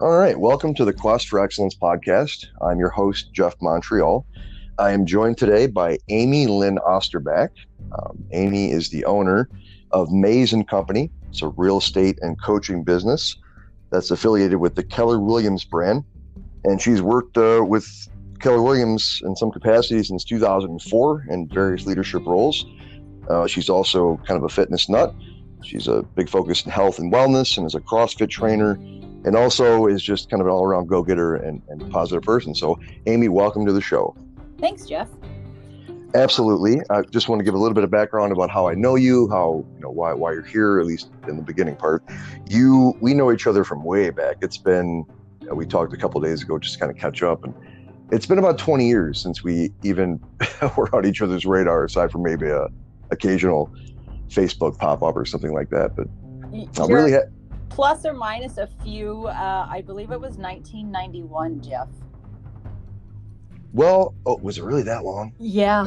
[0.00, 2.46] All right, welcome to the Quest for Excellence podcast.
[2.62, 4.24] I'm your host, Jeff Montreal.
[4.78, 7.50] I am joined today by Amy Lynn Osterbach.
[7.90, 9.48] Um, Amy is the owner
[9.90, 11.10] of Mays and Company.
[11.30, 13.34] It's a real estate and coaching business
[13.90, 16.04] that's affiliated with the Keller Williams brand,
[16.62, 18.08] and she's worked uh, with
[18.38, 22.64] Keller Williams in some capacity since 2004 in various leadership roles.
[23.28, 25.12] Uh, she's also kind of a fitness nut.
[25.62, 28.72] She's a big focus in health and wellness and is a CrossFit trainer
[29.24, 32.54] and also is just kind of an all around go getter and, and positive person.
[32.54, 34.16] So, Amy, welcome to the show.
[34.58, 35.08] Thanks, Jeff.
[36.14, 36.80] Absolutely.
[36.88, 39.28] I just want to give a little bit of background about how I know you,
[39.28, 42.02] how you know why why you're here, at least in the beginning part.
[42.48, 44.36] You, we know each other from way back.
[44.40, 45.04] It's been
[45.50, 47.54] uh, we talked a couple days ago, just kind of catch up, and
[48.10, 50.18] it's been about 20 years since we even
[50.76, 52.68] were on each other's radar, aside from maybe a
[53.10, 53.70] occasional
[54.28, 55.96] Facebook pop up or something like that.
[55.96, 56.08] But
[56.80, 57.30] I'm really ha-
[57.68, 59.26] plus or minus a few.
[59.26, 61.88] Uh, I believe it was 1991, Jeff.
[63.72, 65.32] Well, oh, was it really that long?
[65.38, 65.86] Yeah,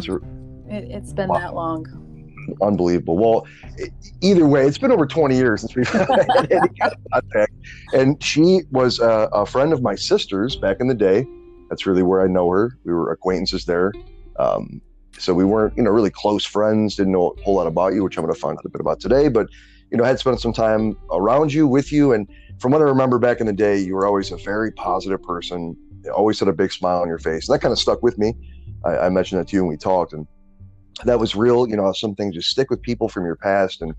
[0.69, 1.39] it, has been wow.
[1.39, 1.85] that long.
[2.61, 3.17] Unbelievable.
[3.17, 3.47] Well,
[4.21, 6.69] either way, it's been over 20 years since we've had any
[7.11, 7.53] contact.
[7.93, 11.27] And she was a, a, friend of my sister's back in the day.
[11.69, 12.77] That's really where I know her.
[12.83, 13.91] We were acquaintances there.
[14.37, 14.81] Um,
[15.17, 16.95] so we weren't, you know, really close friends.
[16.95, 18.81] Didn't know a whole lot about you, which I'm going to find out a bit
[18.81, 19.27] about today.
[19.27, 19.47] But
[19.91, 22.27] you know, I had spent some time around you, with you, and
[22.59, 25.75] from what I remember back in the day, you were always a very positive person.
[26.05, 27.47] You always had a big smile on your face.
[27.47, 28.33] And that kind of stuck with me.
[28.85, 30.25] I, I mentioned that to you when we talked, and
[31.03, 31.67] that was real.
[31.67, 33.93] You know, some things just stick with people from your past, and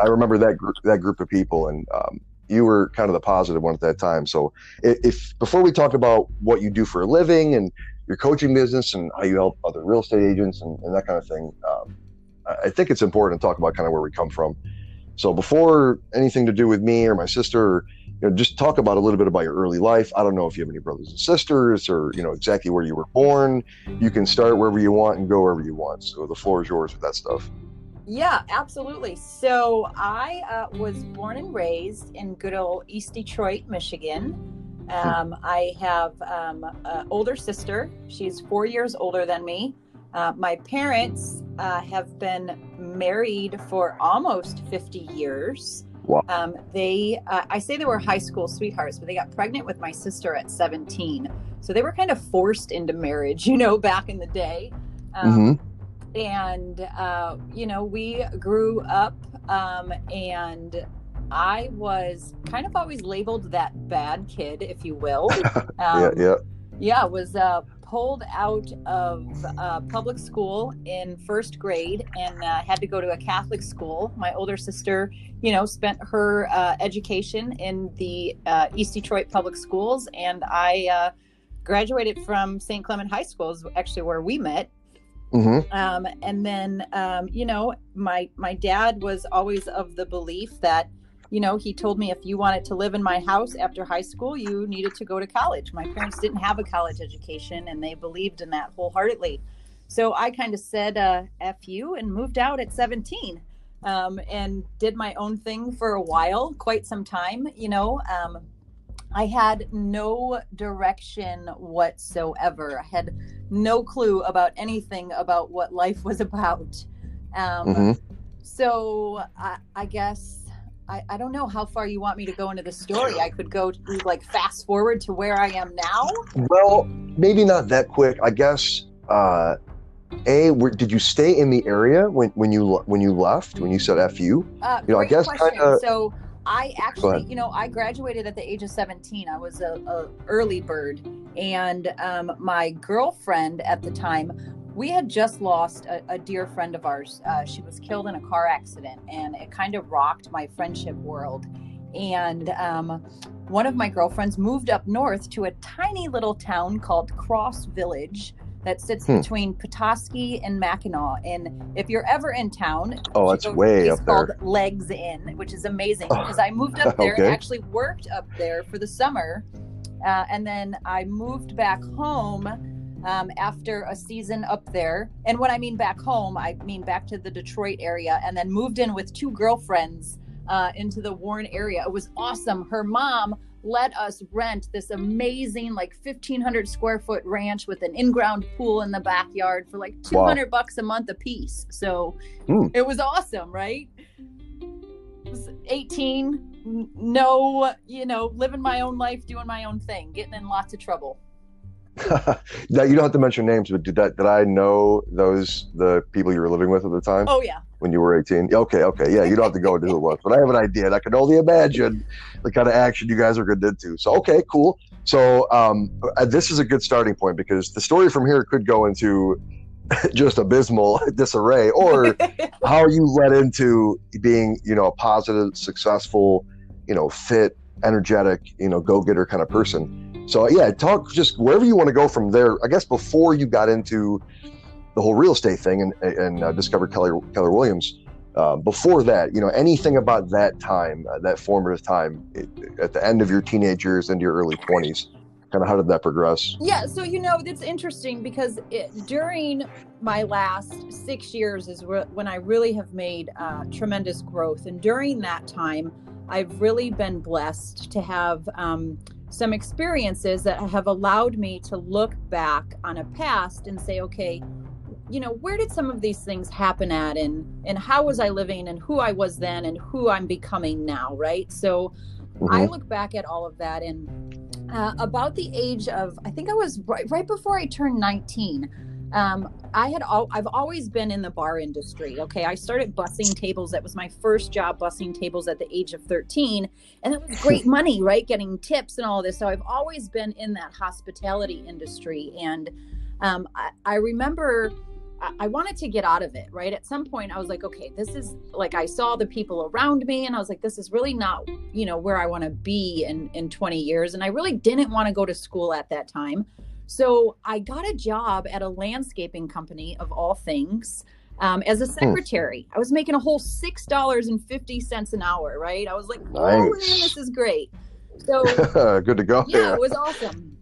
[0.00, 3.20] I remember that group, that group of people, and um, you were kind of the
[3.20, 4.26] positive one at that time.
[4.26, 7.72] So, if, if before we talk about what you do for a living and
[8.12, 11.18] your coaching business and how you help other real estate agents and, and that kind
[11.18, 11.96] of thing, um,
[12.62, 14.54] I think it's important to talk about kind of where we come from.
[15.16, 17.86] So before anything to do with me or my sister,
[18.20, 20.12] you know, just talk about a little bit about your early life.
[20.14, 22.84] I don't know if you have any brothers and sisters or, you know, exactly where
[22.84, 23.64] you were born.
[23.98, 26.04] You can start wherever you want and go wherever you want.
[26.04, 27.50] So the floor is yours with that stuff.
[28.06, 29.16] Yeah, absolutely.
[29.16, 34.61] So I uh, was born and raised in good old East Detroit, Michigan.
[34.88, 37.90] Um, I have um, an older sister.
[38.08, 39.74] She's four years older than me.
[40.14, 45.84] Uh, my parents uh, have been married for almost 50 years.
[46.04, 46.22] Wow.
[46.28, 49.78] Um, they, uh, I say they were high school sweethearts, but they got pregnant with
[49.78, 51.28] my sister at 17.
[51.60, 54.72] So they were kind of forced into marriage, you know, back in the day.
[55.14, 56.18] Um, mm-hmm.
[56.18, 59.16] And, uh, you know, we grew up
[59.48, 60.86] um, and
[61.32, 65.30] I was kind of always labeled that bad kid, if you will.
[65.32, 66.34] yeah, um, yeah.
[66.78, 69.26] Yeah, was uh, pulled out of
[69.56, 74.12] uh, public school in first grade and uh, had to go to a Catholic school.
[74.16, 75.10] My older sister,
[75.40, 80.88] you know, spent her uh, education in the uh, East Detroit public schools, and I
[80.92, 81.10] uh,
[81.64, 82.84] graduated from St.
[82.84, 84.70] Clement High School, is actually where we met.
[85.32, 85.72] Mm-hmm.
[85.72, 90.90] Um, and then, um, you know, my my dad was always of the belief that
[91.32, 94.02] you know, he told me if you wanted to live in my house after high
[94.02, 95.72] school, you needed to go to college.
[95.72, 99.40] My parents didn't have a college education and they believed in that wholeheartedly.
[99.88, 103.40] So I kind of said, uh, F you, and moved out at 17
[103.82, 107.48] um, and did my own thing for a while, quite some time.
[107.56, 108.36] You know, um,
[109.14, 112.78] I had no direction whatsoever.
[112.78, 113.16] I had
[113.48, 116.84] no clue about anything about what life was about.
[117.34, 117.92] Um, mm-hmm.
[118.42, 120.41] So I, I guess
[120.92, 123.18] I, I don't know how far you want me to go into the story.
[123.18, 126.10] I could go to, like fast forward to where I am now.
[126.34, 126.84] Well,
[127.16, 128.18] maybe not that quick.
[128.22, 128.84] I guess.
[129.08, 129.56] Uh,
[130.26, 133.58] a, where, did you stay in the area when, when you when you left?
[133.58, 134.46] When you said "fu"?
[134.60, 135.80] Uh, you know, I guess kind of.
[135.80, 136.12] So
[136.44, 139.30] I actually, you know, I graduated at the age of 17.
[139.30, 141.00] I was a, a early bird,
[141.38, 144.30] and um, my girlfriend at the time
[144.74, 147.20] we had just lost a, a dear friend of ours.
[147.26, 150.94] Uh, she was killed in a car accident, and it kind of rocked my friendship
[150.96, 151.46] world.
[151.94, 153.02] And um,
[153.48, 158.34] one of my girlfriends moved up north to a tiny little town called Cross Village
[158.64, 159.18] that sits hmm.
[159.18, 161.20] between Petoskey and Mackinac.
[161.24, 164.38] And if you're ever in town, oh, it's way up called there.
[164.40, 167.24] Legs Inn, which is amazing because I moved up there okay.
[167.24, 169.44] and actually worked up there for the summer.
[170.06, 172.71] Uh, and then I moved back home
[173.04, 175.10] um, after a season up there.
[175.26, 178.50] And when I mean back home, I mean back to the Detroit area, and then
[178.50, 180.18] moved in with two girlfriends
[180.48, 181.82] uh, into the Warren area.
[181.86, 182.68] It was awesome.
[182.70, 188.10] Her mom let us rent this amazing, like 1,500 square foot ranch with an in
[188.10, 190.50] ground pool in the backyard for like 200 wow.
[190.50, 191.66] bucks a month a piece.
[191.70, 192.16] So
[192.48, 192.70] mm.
[192.74, 193.88] it was awesome, right?
[195.24, 200.48] Was 18 no, you know, living my own life, doing my own thing, getting in
[200.48, 201.18] lots of trouble.
[202.70, 206.02] now you don't have to mention names, but did that did I know those the
[206.12, 207.26] people you were living with at the time?
[207.28, 207.60] Oh yeah.
[207.80, 208.54] When you were 18.
[208.54, 209.12] Okay, okay.
[209.12, 210.86] Yeah, you don't have to go into who it was, but I have an idea.
[210.86, 212.04] And I can only imagine
[212.44, 213.98] the kind of action you guys are getting into.
[213.98, 214.78] So okay, cool.
[215.04, 218.66] So um, uh, this is a good starting point because the story from here could
[218.66, 219.40] go into
[220.14, 222.16] just abysmal disarray or
[222.64, 226.46] how you led into being, you know, a positive, successful,
[226.86, 231.64] you know, fit, energetic, you know, go-getter kind of person so yeah, talk just wherever
[231.64, 232.56] you want to go from there.
[232.64, 234.20] I guess before you got into
[234.94, 237.98] the whole real estate thing and, and uh, discovered Keller Keller Williams.
[238.34, 242.48] Uh, before that, you know, anything about that time, uh, that formative time, it,
[242.80, 245.08] at the end of your teenage years into your early twenties,
[245.50, 246.56] kind of how did that progress?
[246.58, 249.64] Yeah, so you know, it's interesting because it, during
[250.00, 254.80] my last six years is re- when I really have made uh, tremendous growth, and
[254.80, 255.92] during that time,
[256.26, 258.48] I've really been blessed to have.
[258.54, 258.96] Um,
[259.32, 264.42] some experiences that have allowed me to look back on a past and say, okay,
[265.08, 268.28] you know, where did some of these things happen at and and how was I
[268.28, 271.50] living and who I was then and who I'm becoming now, right?
[271.50, 271.94] So
[272.34, 272.52] mm-hmm.
[272.52, 276.50] I look back at all of that and uh, about the age of I think
[276.50, 278.68] I was right, right before I turned 19
[279.12, 282.20] um, I had all I've always been in the bar industry.
[282.20, 283.70] Okay, I started bussing tables.
[283.70, 286.68] That was my first job, bussing tables at the age of 13,
[287.02, 288.26] and it was great money, right?
[288.26, 289.38] Getting tips and all this.
[289.38, 292.70] So I've always been in that hospitality industry, and
[293.20, 294.72] um, I, I remember.
[295.38, 296.72] I wanted to get out of it, right?
[296.72, 300.04] At some point, I was like, okay, this is like I saw the people around
[300.04, 302.50] me, and I was like, this is really not, you know, where I want to
[302.50, 304.14] be in in 20 years.
[304.14, 306.44] And I really didn't want to go to school at that time.
[306.86, 311.04] So I got a job at a landscaping company of all things
[311.38, 311.92] um, as a hmm.
[311.92, 312.66] secretary.
[312.74, 315.58] I was making a whole six dollars and fifty cents an hour.
[315.58, 315.88] Right?
[315.88, 316.60] I was like, nice.
[316.60, 317.70] oh this is great.
[318.18, 318.42] So
[319.00, 319.44] good to go.
[319.48, 320.56] Yeah, yeah, it was awesome.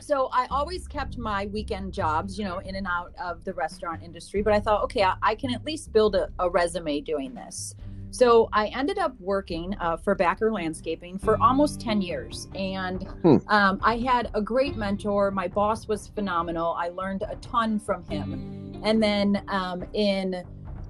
[0.00, 4.02] So I always kept my weekend jobs, you know, in and out of the restaurant
[4.02, 4.42] industry.
[4.42, 7.74] But I thought, okay, I, I can at least build a, a resume doing this.
[8.14, 12.46] So I ended up working uh, for Backer Landscaping for almost 10 years.
[12.54, 13.38] And hmm.
[13.48, 15.32] um, I had a great mentor.
[15.32, 16.76] My boss was phenomenal.
[16.78, 18.80] I learned a ton from him.
[18.84, 20.44] And then um, in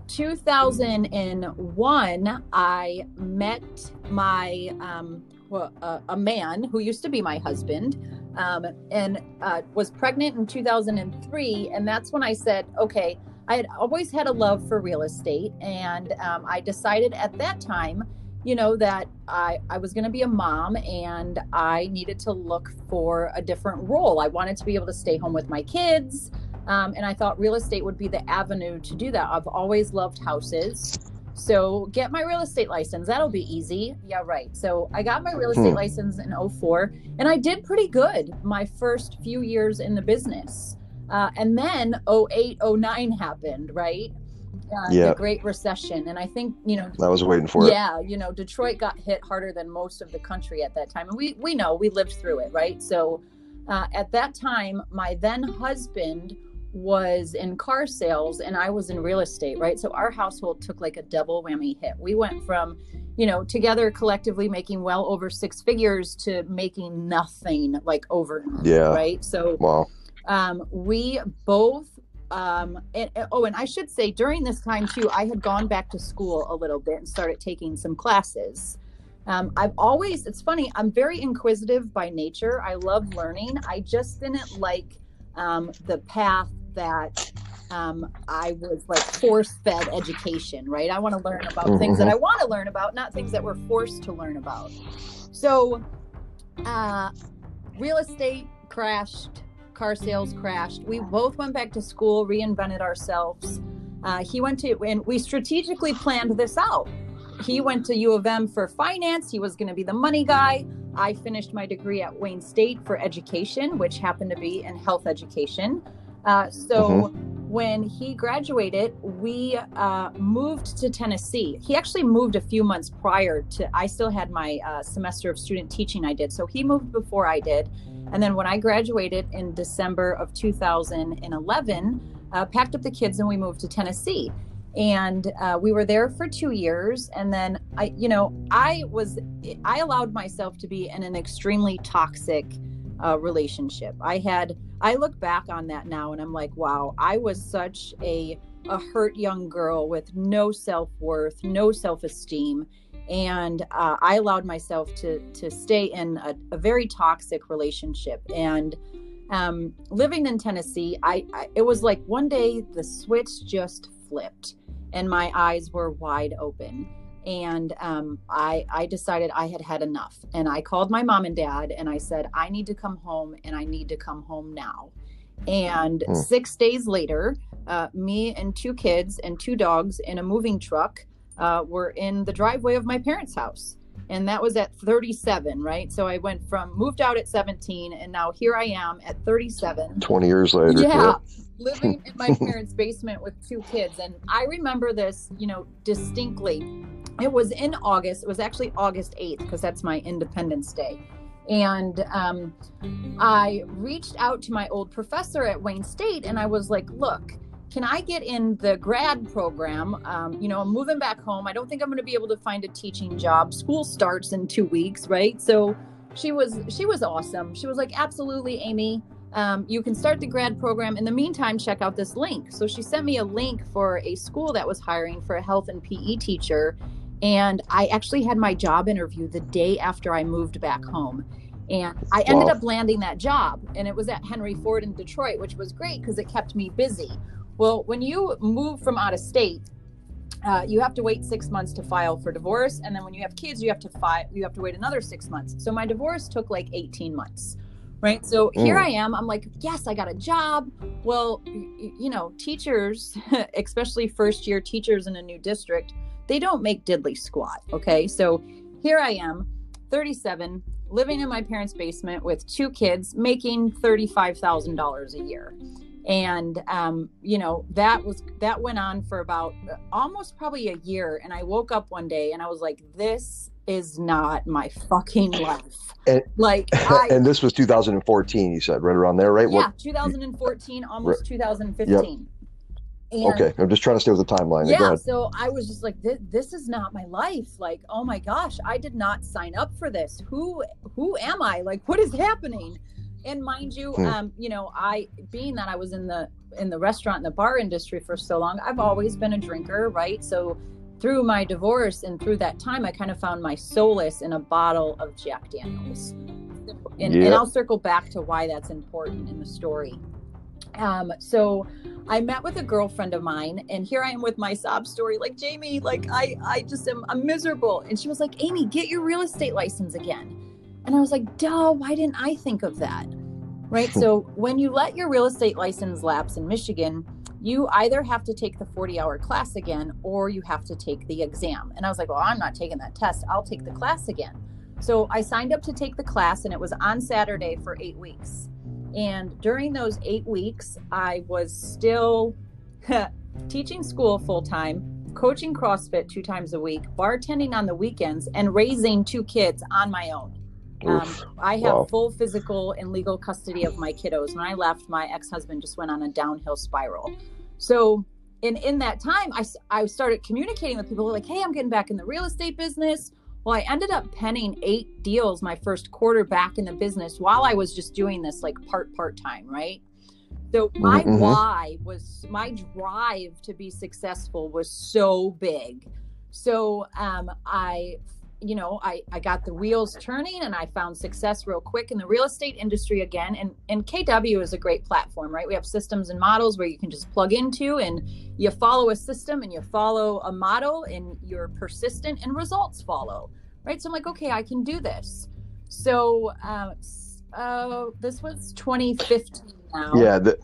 [0.06, 7.97] 2001, I met my um, well, uh, a man who used to be my husband
[8.37, 11.70] um, and uh, was pregnant in 2003.
[11.73, 13.19] And that's when I said, okay,
[13.49, 17.61] I had always had a love for real estate, and um, I decided at that
[17.61, 18.05] time,
[18.44, 22.32] you know, that I, I was going to be a mom and I needed to
[22.32, 24.20] look for a different role.
[24.20, 26.31] I wanted to be able to stay home with my kids.
[26.67, 29.29] Um, and I thought real estate would be the avenue to do that.
[29.31, 30.99] I've always loved houses.
[31.35, 33.06] So get my real estate license.
[33.06, 33.96] That'll be easy.
[34.06, 34.55] Yeah, right.
[34.56, 35.76] So I got my real estate hmm.
[35.76, 40.76] license in 04 and I did pretty good my first few years in the business.
[41.11, 44.12] Uh, and then 08, 09 happened, right?
[44.73, 45.09] Uh, yeah.
[45.09, 46.09] The Great Recession.
[46.09, 48.05] And I think, you know, I was waiting for yeah, it.
[48.05, 48.09] Yeah.
[48.09, 51.09] You know, Detroit got hit harder than most of the country at that time.
[51.09, 52.83] And we, we know we lived through it, right?
[52.83, 53.23] So
[53.69, 56.37] uh, at that time, my then husband
[56.73, 59.79] was in car sales and I was in real estate, right?
[59.79, 61.93] So our household took like a double whammy hit.
[61.99, 62.79] We went from,
[63.17, 68.44] you know, together collectively making well over six figures to making nothing like over.
[68.63, 68.89] Yeah.
[68.89, 69.25] Right.
[69.25, 69.87] So, wow
[70.27, 71.87] um, we both
[72.31, 75.89] um, and, oh and i should say during this time too i had gone back
[75.91, 78.79] to school a little bit and started taking some classes
[79.27, 84.21] um, i've always it's funny i'm very inquisitive by nature i love learning i just
[84.21, 84.97] didn't like
[85.37, 87.33] um, the path that
[87.71, 90.91] um, I was like force fed education, right?
[90.91, 91.79] I want to learn about mm-hmm.
[91.79, 94.71] things that I want to learn about, not things that we're forced to learn about.
[95.33, 95.83] So,
[96.65, 97.11] uh,
[97.79, 99.43] real estate crashed
[99.75, 100.83] car sales crashed.
[100.83, 103.61] We both went back to school, reinvented ourselves.
[104.03, 106.89] Uh, he went to, and we strategically planned this out.
[107.43, 109.31] He went to U of M for finance.
[109.31, 110.67] He was going to be the money guy.
[110.95, 115.07] I finished my degree at Wayne State for education, which happened to be in health
[115.07, 115.83] education.
[116.25, 117.49] Uh, so mm-hmm.
[117.49, 121.59] when he graduated, we uh, moved to Tennessee.
[121.61, 125.39] He actually moved a few months prior to, I still had my uh, semester of
[125.39, 126.33] student teaching I did.
[126.33, 127.69] So he moved before I did.
[128.13, 133.29] And then when I graduated in December of 2011, uh, packed up the kids and
[133.29, 134.31] we moved to Tennessee.
[134.77, 137.08] And uh, we were there for two years.
[137.17, 139.19] And then I, you know, I was,
[139.65, 142.44] I allowed myself to be in an extremely toxic
[143.03, 143.94] uh, relationship.
[144.01, 147.94] I had, I look back on that now and I'm like, wow, I was such
[148.03, 152.67] a, a hurt young girl with no self worth, no self esteem
[153.08, 158.23] and uh, I allowed myself to to stay in a, a very toxic relationship.
[158.34, 158.77] And
[159.31, 164.56] um, living in Tennessee, I, I it was like one day the switch just flipped,
[164.93, 166.89] and my eyes were wide open.
[167.27, 170.19] And um, I, I decided I had had enough.
[170.34, 173.34] And I called my mom and dad and I said, I need to come home
[173.44, 174.91] and I need to come home now.
[175.49, 176.17] And mm.
[176.17, 181.06] six days later, uh, me and two kids and two dogs in a moving truck
[181.38, 183.76] uh, were in the driveway of my parents' house.
[184.10, 185.91] And that was at 37, right?
[185.91, 190.00] So I went from moved out at 17, and now here I am at 37.
[190.00, 190.82] 20 years later.
[190.82, 191.14] Yeah.
[191.58, 193.98] living in my parents' basement with two kids.
[193.98, 196.84] And I remember this, you know, distinctly.
[197.20, 198.24] It was in August.
[198.24, 201.00] It was actually August 8th, because that's my Independence Day.
[201.48, 202.55] And um,
[203.19, 207.32] I reached out to my old professor at Wayne State and I was like, look,
[207.75, 209.97] can I get in the grad program?
[210.05, 211.49] Um, you know, I'm moving back home.
[211.49, 213.53] I don't think I'm going to be able to find a teaching job.
[213.53, 215.43] School starts in two weeks, right?
[215.43, 215.77] So
[216.15, 217.53] she was she was awesome.
[217.53, 219.03] She was like, absolutely, Amy.
[219.33, 220.97] Um, you can start the grad program.
[220.97, 222.53] In the meantime, check out this link.
[222.53, 225.69] So she sent me a link for a school that was hiring for a health
[225.69, 226.77] and PE teacher.
[227.23, 231.25] And I actually had my job interview the day after I moved back home.
[231.69, 232.53] And I ended wow.
[232.53, 233.69] up landing that job.
[233.75, 236.69] And it was at Henry Ford in Detroit, which was great because it kept me
[236.69, 237.11] busy.
[237.56, 239.63] Well, when you move from out of state,
[240.44, 243.23] uh, you have to wait six months to file for divorce, and then when you
[243.23, 244.25] have kids, you have to file.
[244.32, 245.55] You have to wait another six months.
[245.63, 247.56] So my divorce took like eighteen months,
[248.01, 248.25] right?
[248.27, 248.63] So mm.
[248.63, 249.15] here I am.
[249.15, 250.70] I'm like, yes, I got a job.
[251.03, 253.17] Well, you know, teachers,
[253.56, 255.94] especially first year teachers in a new district,
[256.27, 257.63] they don't make diddly squat.
[257.73, 258.43] Okay, so
[258.82, 259.49] here I am,
[259.91, 265.55] 37, living in my parents' basement with two kids, making thirty-five thousand dollars a year
[266.06, 269.55] and um, you know that was that went on for about
[269.93, 271.20] almost probably a year.
[271.23, 275.31] And i woke up one day and i was like this is not my fucking
[275.32, 275.94] life.
[276.06, 279.49] And, like I, and this was 2014 you said right around there right?
[279.51, 282.27] Yeah what, 2014 almost right, 2015
[283.11, 283.34] yep.
[283.34, 286.01] okay i'm just trying to stay with the timeline yeah so i was just like
[286.03, 289.73] this, this is not my life like oh my gosh i did not sign up
[289.79, 290.23] for this.
[290.29, 290.63] Who
[290.94, 291.61] who am i?
[291.63, 292.79] Like what is happening
[293.25, 294.07] and mind you hmm.
[294.07, 296.29] um, you know i being that i was in the
[296.59, 299.89] in the restaurant and the bar industry for so long i've always been a drinker
[299.89, 300.57] right so
[301.01, 304.39] through my divorce and through that time i kind of found my solace in a
[304.39, 306.11] bottle of jack daniels
[307.01, 309.99] and, and i'll circle back to why that's important in the story
[310.77, 311.67] um, so
[312.09, 315.19] I met with a girlfriend of mine, and here I am with my sob story.
[315.19, 317.85] Like Jamie, like I, I just am, I'm miserable.
[317.89, 320.54] And she was like, Amy, get your real estate license again.
[320.84, 323.06] And I was like, duh, why didn't I think of that?
[323.69, 323.91] Right.
[323.93, 327.05] so when you let your real estate license lapse in Michigan,
[327.41, 331.06] you either have to take the 40 hour class again or you have to take
[331.08, 331.72] the exam.
[331.76, 333.24] And I was like, well, I'm not taking that test.
[333.31, 334.34] I'll take the class again.
[334.81, 337.96] So I signed up to take the class and it was on Saturday for eight
[337.96, 338.48] weeks.
[338.96, 342.34] And during those eight weeks, I was still
[343.48, 348.55] teaching school full time, coaching CrossFit two times a week, bartending on the weekends, and
[348.55, 350.38] raising two kids on my own.
[350.86, 351.86] Um, I have wow.
[351.88, 354.34] full physical and legal custody of my kiddos.
[354.34, 357.12] When I left, my ex husband just went on a downhill spiral.
[357.58, 358.05] So,
[358.43, 361.91] in in that time, I I started communicating with people like, "Hey, I'm getting back
[361.91, 363.12] in the real estate business."
[363.44, 367.43] Well, I ended up penning eight deals my first quarter back in the business while
[367.44, 369.82] I was just doing this like part part time, right?
[370.55, 371.19] So my mm-hmm.
[371.19, 375.91] why was my drive to be successful was so big.
[376.31, 377.96] So um, I
[378.44, 381.98] you know, I, I got the wheels turning and I found success real quick in
[381.98, 383.34] the real estate industry again.
[383.36, 385.48] And, and KW is a great platform, right?
[385.48, 388.03] We have systems and models where you can just plug into and
[388.36, 393.31] you follow a system and you follow a model and you're persistent and results follow,
[393.65, 393.81] right?
[393.81, 395.29] So I'm like, okay, I can do this.
[395.69, 396.74] So uh,
[397.32, 399.43] uh, this was 2015
[399.74, 399.93] now.
[399.96, 400.19] Yeah.
[400.19, 400.39] The-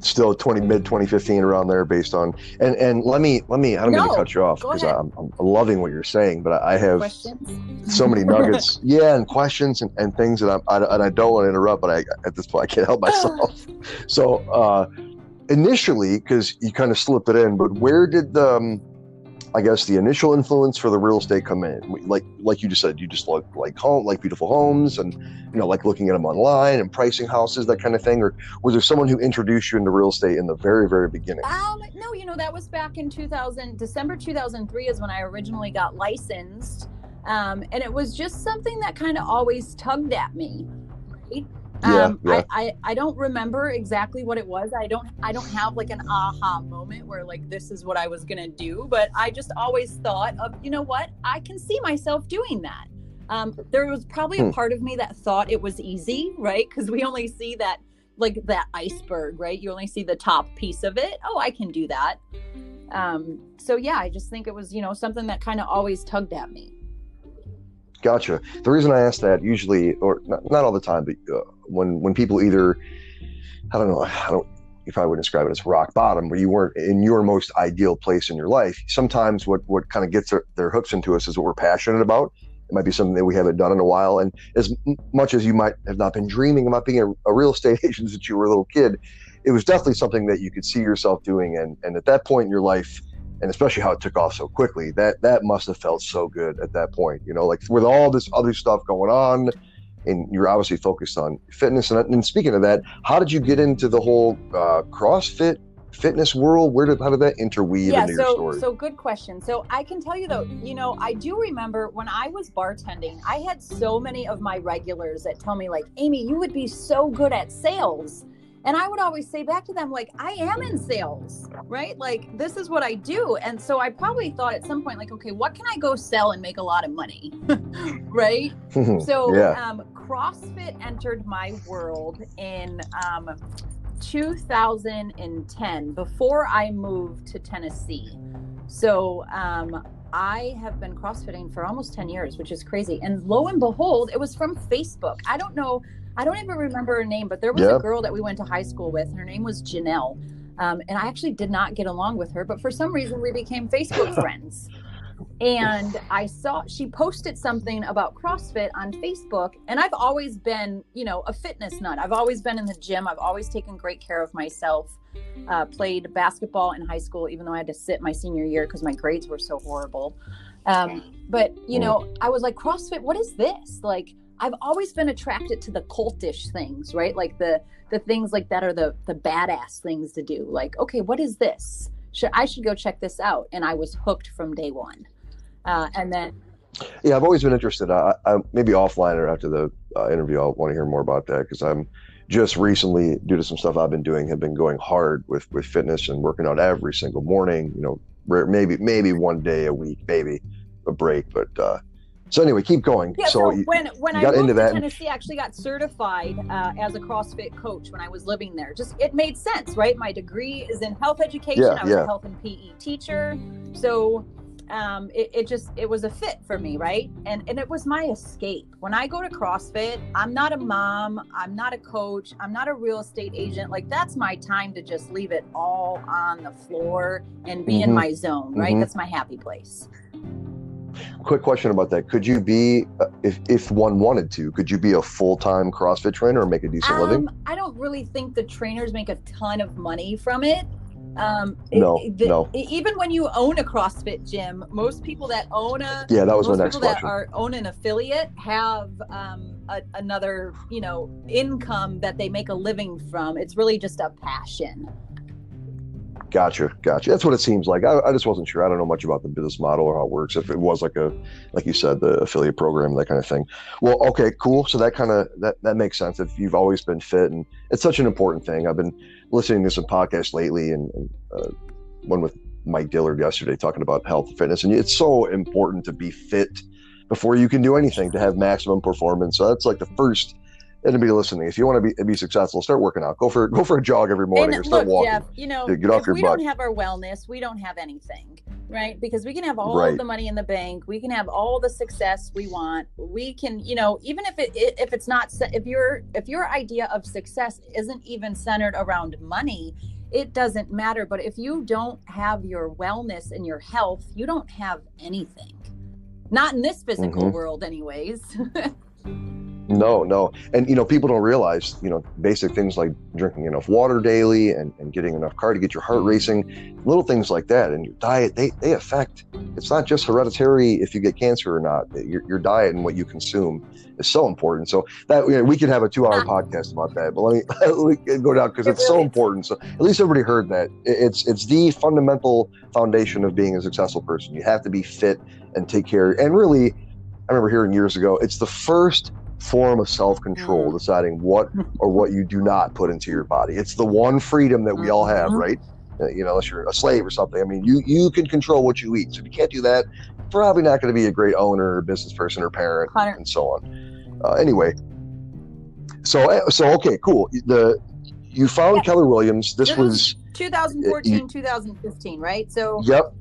[0.00, 3.82] still 20 mid 2015 around there based on and and let me let me i
[3.82, 6.62] don't no, mean to cut you off because I'm, I'm loving what you're saying but
[6.62, 7.96] i have questions?
[7.96, 8.80] so many nuggets.
[8.86, 11.80] Yeah and questions and, and things that I'm, I, and i don't want to interrupt
[11.80, 13.66] but i at this point i can't help myself.
[14.08, 14.86] So uh
[15.48, 18.80] initially because you kind of slipped it in but where did the um,
[19.56, 21.80] I guess the initial influence for the real estate come in?
[22.06, 25.58] Like like you just said, you just look like home like beautiful homes and you
[25.58, 28.22] know like looking at them online and pricing houses that kind of thing.
[28.22, 31.42] Or was there someone who introduced you into real estate in the very very beginning?
[31.46, 35.70] Um, no, you know that was back in 2000 December 2003 is when I originally
[35.70, 36.90] got licensed,
[37.24, 40.66] um, and it was just something that kind of always tugged at me.
[41.08, 41.46] Right?
[41.82, 42.42] Yeah, Um, yeah.
[42.50, 44.72] I, I, I don't remember exactly what it was.
[44.72, 48.06] I don't I don't have like an aha moment where like this is what I
[48.06, 51.78] was gonna do, but I just always thought of you know what I can see
[51.82, 52.86] myself doing that.
[53.28, 54.50] Um, there was probably a Hmm.
[54.50, 56.66] part of me that thought it was easy, right?
[56.68, 57.78] Because we only see that
[58.16, 59.60] like that iceberg, right?
[59.60, 61.18] You only see the top piece of it.
[61.24, 62.16] Oh, I can do that.
[62.92, 66.04] Um, so yeah, I just think it was you know something that kind of always
[66.04, 66.72] tugged at me.
[68.02, 68.40] Gotcha.
[68.62, 72.00] The reason I ask that usually, or not, not all the time, but uh, when
[72.00, 72.78] when people either,
[73.72, 74.46] I don't know, I don't,
[74.86, 77.96] you probably wouldn't describe it as rock bottom, where you weren't in your most ideal
[77.96, 78.78] place in your life.
[78.88, 82.00] Sometimes what what kind of gets their, their hooks into us is what we're passionate
[82.00, 82.32] about.
[82.68, 84.72] It might be something that we haven't done in a while, and as
[85.12, 88.10] much as you might have not been dreaming about being a, a real estate agent
[88.10, 88.98] since you were a little kid,
[89.44, 91.56] it was definitely something that you could see yourself doing.
[91.56, 93.00] And and at that point in your life,
[93.40, 96.58] and especially how it took off so quickly that that must have felt so good
[96.60, 99.50] at that point you know like with all this other stuff going on
[100.06, 101.90] and you're obviously focused on fitness.
[101.90, 105.58] And, and speaking of that how did you get into the whole uh, crossfit
[105.92, 106.74] fitness world?
[106.74, 108.60] Where did how did that interweave yeah into your so story?
[108.60, 109.40] so good question.
[109.40, 113.20] So i can tell you though you know i do remember when i was bartending
[113.26, 116.66] i had so many of my regulars that tell me like amy you would be
[116.66, 118.24] so good at sales
[118.66, 122.36] and i would always say back to them like i am in sales right like
[122.36, 125.30] this is what i do and so i probably thought at some point like okay
[125.30, 127.32] what can i go sell and make a lot of money
[128.02, 133.36] right so yeah um, CrossFit entered my world in um,
[134.00, 138.16] 2010 before I moved to Tennessee.
[138.68, 143.00] So um, I have been CrossFitting for almost 10 years, which is crazy.
[143.02, 145.18] And lo and behold, it was from Facebook.
[145.26, 145.82] I don't know,
[146.16, 147.76] I don't even remember her name, but there was Yeah.
[147.76, 149.14] a girl that we went to high school with.
[149.14, 150.16] Her name was Janelle.
[150.58, 153.30] Um, and I actually did not get along with her, but for some reason we
[153.32, 154.68] became Facebook friends.
[155.40, 159.52] And I saw she posted something about CrossFit on Facebook.
[159.68, 161.98] And I've always been, you know, a fitness nut.
[161.98, 163.06] I've always been in the gym.
[163.06, 164.96] I've always taken great care of myself.
[165.48, 168.66] Uh, played basketball in high school, even though I had to sit my senior year
[168.66, 170.14] because my grades were so horrible.
[170.66, 173.80] Um, but, you know, I was like, CrossFit, what is this?
[173.82, 177.16] Like, I've always been attracted to the cultish things, right?
[177.16, 180.46] Like the the things like that are the the badass things to do.
[180.48, 181.90] Like, okay, what is this?
[182.12, 183.48] Should I should go check this out?
[183.52, 185.06] And I was hooked from day one.
[185.64, 186.40] Uh, and then
[187.02, 190.52] yeah i've always been interested i, I maybe offline or after the uh, interview i'll
[190.52, 191.88] want to hear more about that because i'm
[192.28, 195.64] just recently due to some stuff i've been doing have been going hard with with
[195.64, 198.00] fitness and working out every single morning you know
[198.46, 200.40] maybe maybe one day a week maybe
[200.86, 201.78] a break but uh
[202.30, 204.72] so anyway keep going yeah, so, so, when when I got moved into to that
[204.72, 208.74] Tennessee, actually got certified uh, as a CrossFit coach when I was living there.
[208.74, 209.96] Just it made sense, right?
[209.96, 211.62] My degree is in health education.
[211.62, 212.02] Yeah, I was yeah.
[212.02, 213.38] a health and PE teacher,
[213.72, 214.24] so
[214.70, 217.10] um, it, it just it was a fit for me, right?
[217.24, 218.66] And and it was my escape.
[218.80, 222.68] When I go to CrossFit, I'm not a mom, I'm not a coach, I'm not
[222.68, 223.70] a real estate agent.
[223.70, 227.90] Like that's my time to just leave it all on the floor and be in
[227.90, 227.94] Mhm.
[227.94, 228.74] my zone, right?
[228.74, 228.80] Mhm.
[228.80, 229.88] That's my happy place.
[231.24, 234.78] Quick question about that could you be uh, if if one wanted to could you
[234.78, 238.34] be a full-time crossfit trainer and make a decent living Um, I don't really think
[238.34, 240.66] the trainers make a ton of money from it.
[241.16, 242.48] Um, it- No, the- no.
[242.54, 246.36] e- Even when you own a CrossFit gym, most people that own a yeah that
[246.36, 250.80] was my next people question that are own an affiliate have um, a, another you
[250.82, 253.38] know income that they make a living from.
[253.38, 254.88] It's really just a passion.
[256.36, 257.08] Gotcha, gotcha.
[257.08, 257.82] That's what it seems like.
[257.82, 258.62] I, I just wasn't sure.
[258.62, 260.36] I don't know much about the business model or how it works.
[260.36, 261.10] If it was like a,
[261.54, 263.46] like you said, the affiliate program, that kind of thing.
[263.80, 264.66] Well, okay, cool.
[264.66, 266.20] So that kind of that that makes sense.
[266.20, 268.66] If you've always been fit, and it's such an important thing.
[268.66, 268.92] I've been
[269.30, 271.48] listening to some podcasts lately, and, and uh,
[272.02, 275.92] one with Mike Dillard yesterday talking about health and fitness, and it's so important to
[275.94, 276.60] be fit
[277.08, 279.38] before you can do anything to have maximum performance.
[279.38, 280.36] So that's like the first.
[280.86, 283.18] Anybody listening, if you want to be be successful, start working out.
[283.18, 285.10] Go for go for a jog every morning, or start look, walking.
[285.10, 286.38] Jeff, you know, Yeah, get off if your we butt.
[286.38, 289.00] don't have our wellness, we don't have anything, right?
[289.00, 289.98] Because we can have all Right.
[289.98, 292.86] the money in the bank, we can have all the success we want.
[292.96, 296.86] We can, you know, even if it if it's not if your if your idea
[296.94, 299.74] of success isn't even centered around money,
[300.12, 301.04] it doesn't matter.
[301.04, 305.52] But if you don't have your wellness and your health, you don't have anything.
[306.30, 307.32] Not in this physical Mhm.
[307.32, 308.22] world, anyways.
[309.68, 310.30] No, no.
[310.52, 314.50] And, you know, people don't realize, you know, basic things like drinking enough water daily
[314.50, 317.72] and, and getting enough carb to get your heart racing, little things like that.
[317.72, 319.24] And your diet, they, they affect,
[319.56, 321.86] it's not just hereditary if you get cancer or not.
[322.06, 323.66] Your, your diet and what you consume
[323.98, 324.68] is so important.
[324.68, 326.42] So that, you know, we could have a two hour ah.
[326.42, 329.46] podcast about that, but let me, let me go down because It it's so important.
[329.46, 330.70] So at least everybody heard that.
[330.84, 334.34] It's, it's the fundamental foundation of being a successful person.
[334.34, 335.18] You have to be fit
[335.56, 336.12] and take care.
[336.12, 336.72] And really,
[337.28, 340.78] I remember hearing years ago, it's the first form of self-control, Mm.
[340.78, 341.48] deciding what
[341.80, 343.54] or what you do not put into your body.
[343.54, 345.38] It's the one freedom that we all have, Mhm.
[345.38, 345.58] right?
[346.00, 347.40] Uh, you know, unless you're a slave or something.
[347.40, 349.14] I mean, you you can control what you eat.
[349.14, 349.86] So if you can't do that,
[350.30, 353.14] probably not going to be a great owner, or business person, or parent, Hunter.
[353.16, 354.20] and so on.
[354.24, 354.72] Uh, anyway,
[356.04, 357.28] so uh, so okay, cool.
[357.46, 357.78] The
[358.22, 358.82] you found Yeah.
[358.82, 359.54] Keller Williams.
[359.56, 362.50] This This was- was 2014, 2015, right?
[362.52, 363.14] So Yep.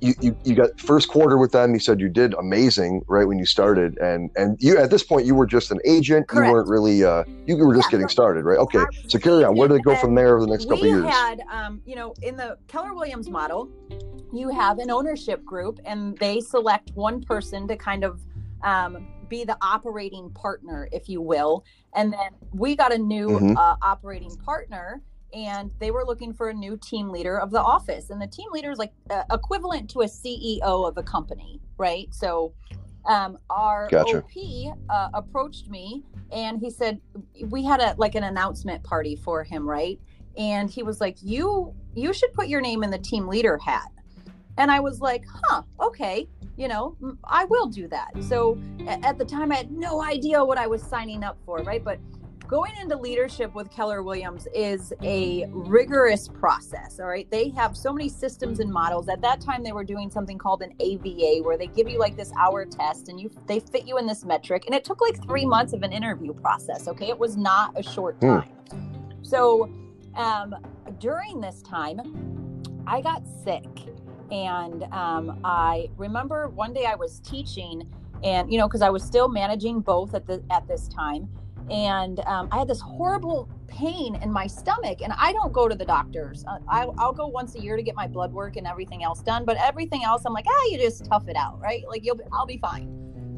[0.00, 1.72] You, you, you got first quarter with them.
[1.72, 5.24] You said you did amazing right when you started, and and you at this point
[5.24, 6.28] you were just an agent.
[6.28, 6.46] Correct.
[6.46, 8.58] You weren't really uh you were just Yeah, getting started, right?
[8.58, 8.84] Okay.
[9.08, 9.56] So carry on.
[9.56, 11.12] Where did it go from there over the next couple we of years?
[11.14, 13.70] had, um, you know, in the Keller Williams model,
[14.32, 18.20] you have an ownership group, and they select one person to kind of
[18.62, 21.64] um, be the operating partner, if you will.
[21.94, 23.56] And then we got a new Mhm.
[23.56, 25.02] uh, operating partner,
[25.34, 28.10] and they were looking for a new team leader of the office.
[28.10, 32.12] And the team leader is like uh, equivalent to a CEO of a company, right?
[32.14, 32.52] So
[33.06, 34.18] um, our Gotcha.
[34.18, 37.00] OP uh, approached me and he said
[37.48, 39.98] we had a like an announcement party for him, right?
[40.36, 43.90] And he was like, "You you should put your name in the team leader hat."
[44.56, 49.24] And I was like, "Huh, okay, you know, i will do that." So at the
[49.24, 51.84] time, I had no idea what I was signing up for, right?
[51.84, 51.98] But
[52.54, 57.00] going into leadership with Keller Williams is a rigorous process.
[57.00, 57.28] All right.
[57.28, 59.08] They have so many systems and models.
[59.08, 62.16] At that time, they were doing something called an AVA where they give you like
[62.16, 64.66] this hour test and you they fit you in this metric.
[64.66, 66.86] And it took like three months of an interview process.
[66.86, 67.08] Okay.
[67.08, 68.38] It was not a short Hmm.
[68.38, 69.18] time.
[69.22, 69.68] So
[70.14, 70.54] um,
[71.00, 71.98] during this time,
[72.86, 73.66] I got sick.
[74.30, 79.02] And um, I remember one day I was teaching and you know because i was
[79.02, 81.28] still managing both at the at this time
[81.70, 85.74] and um, i had this horrible pain in my stomach and i don't go to
[85.74, 88.66] the doctors uh, I, i'll go once a year to get my blood work and
[88.66, 91.82] everything else done but everything else i'm like ah you just tough it out right
[91.88, 92.88] like you'll be, i'll be fine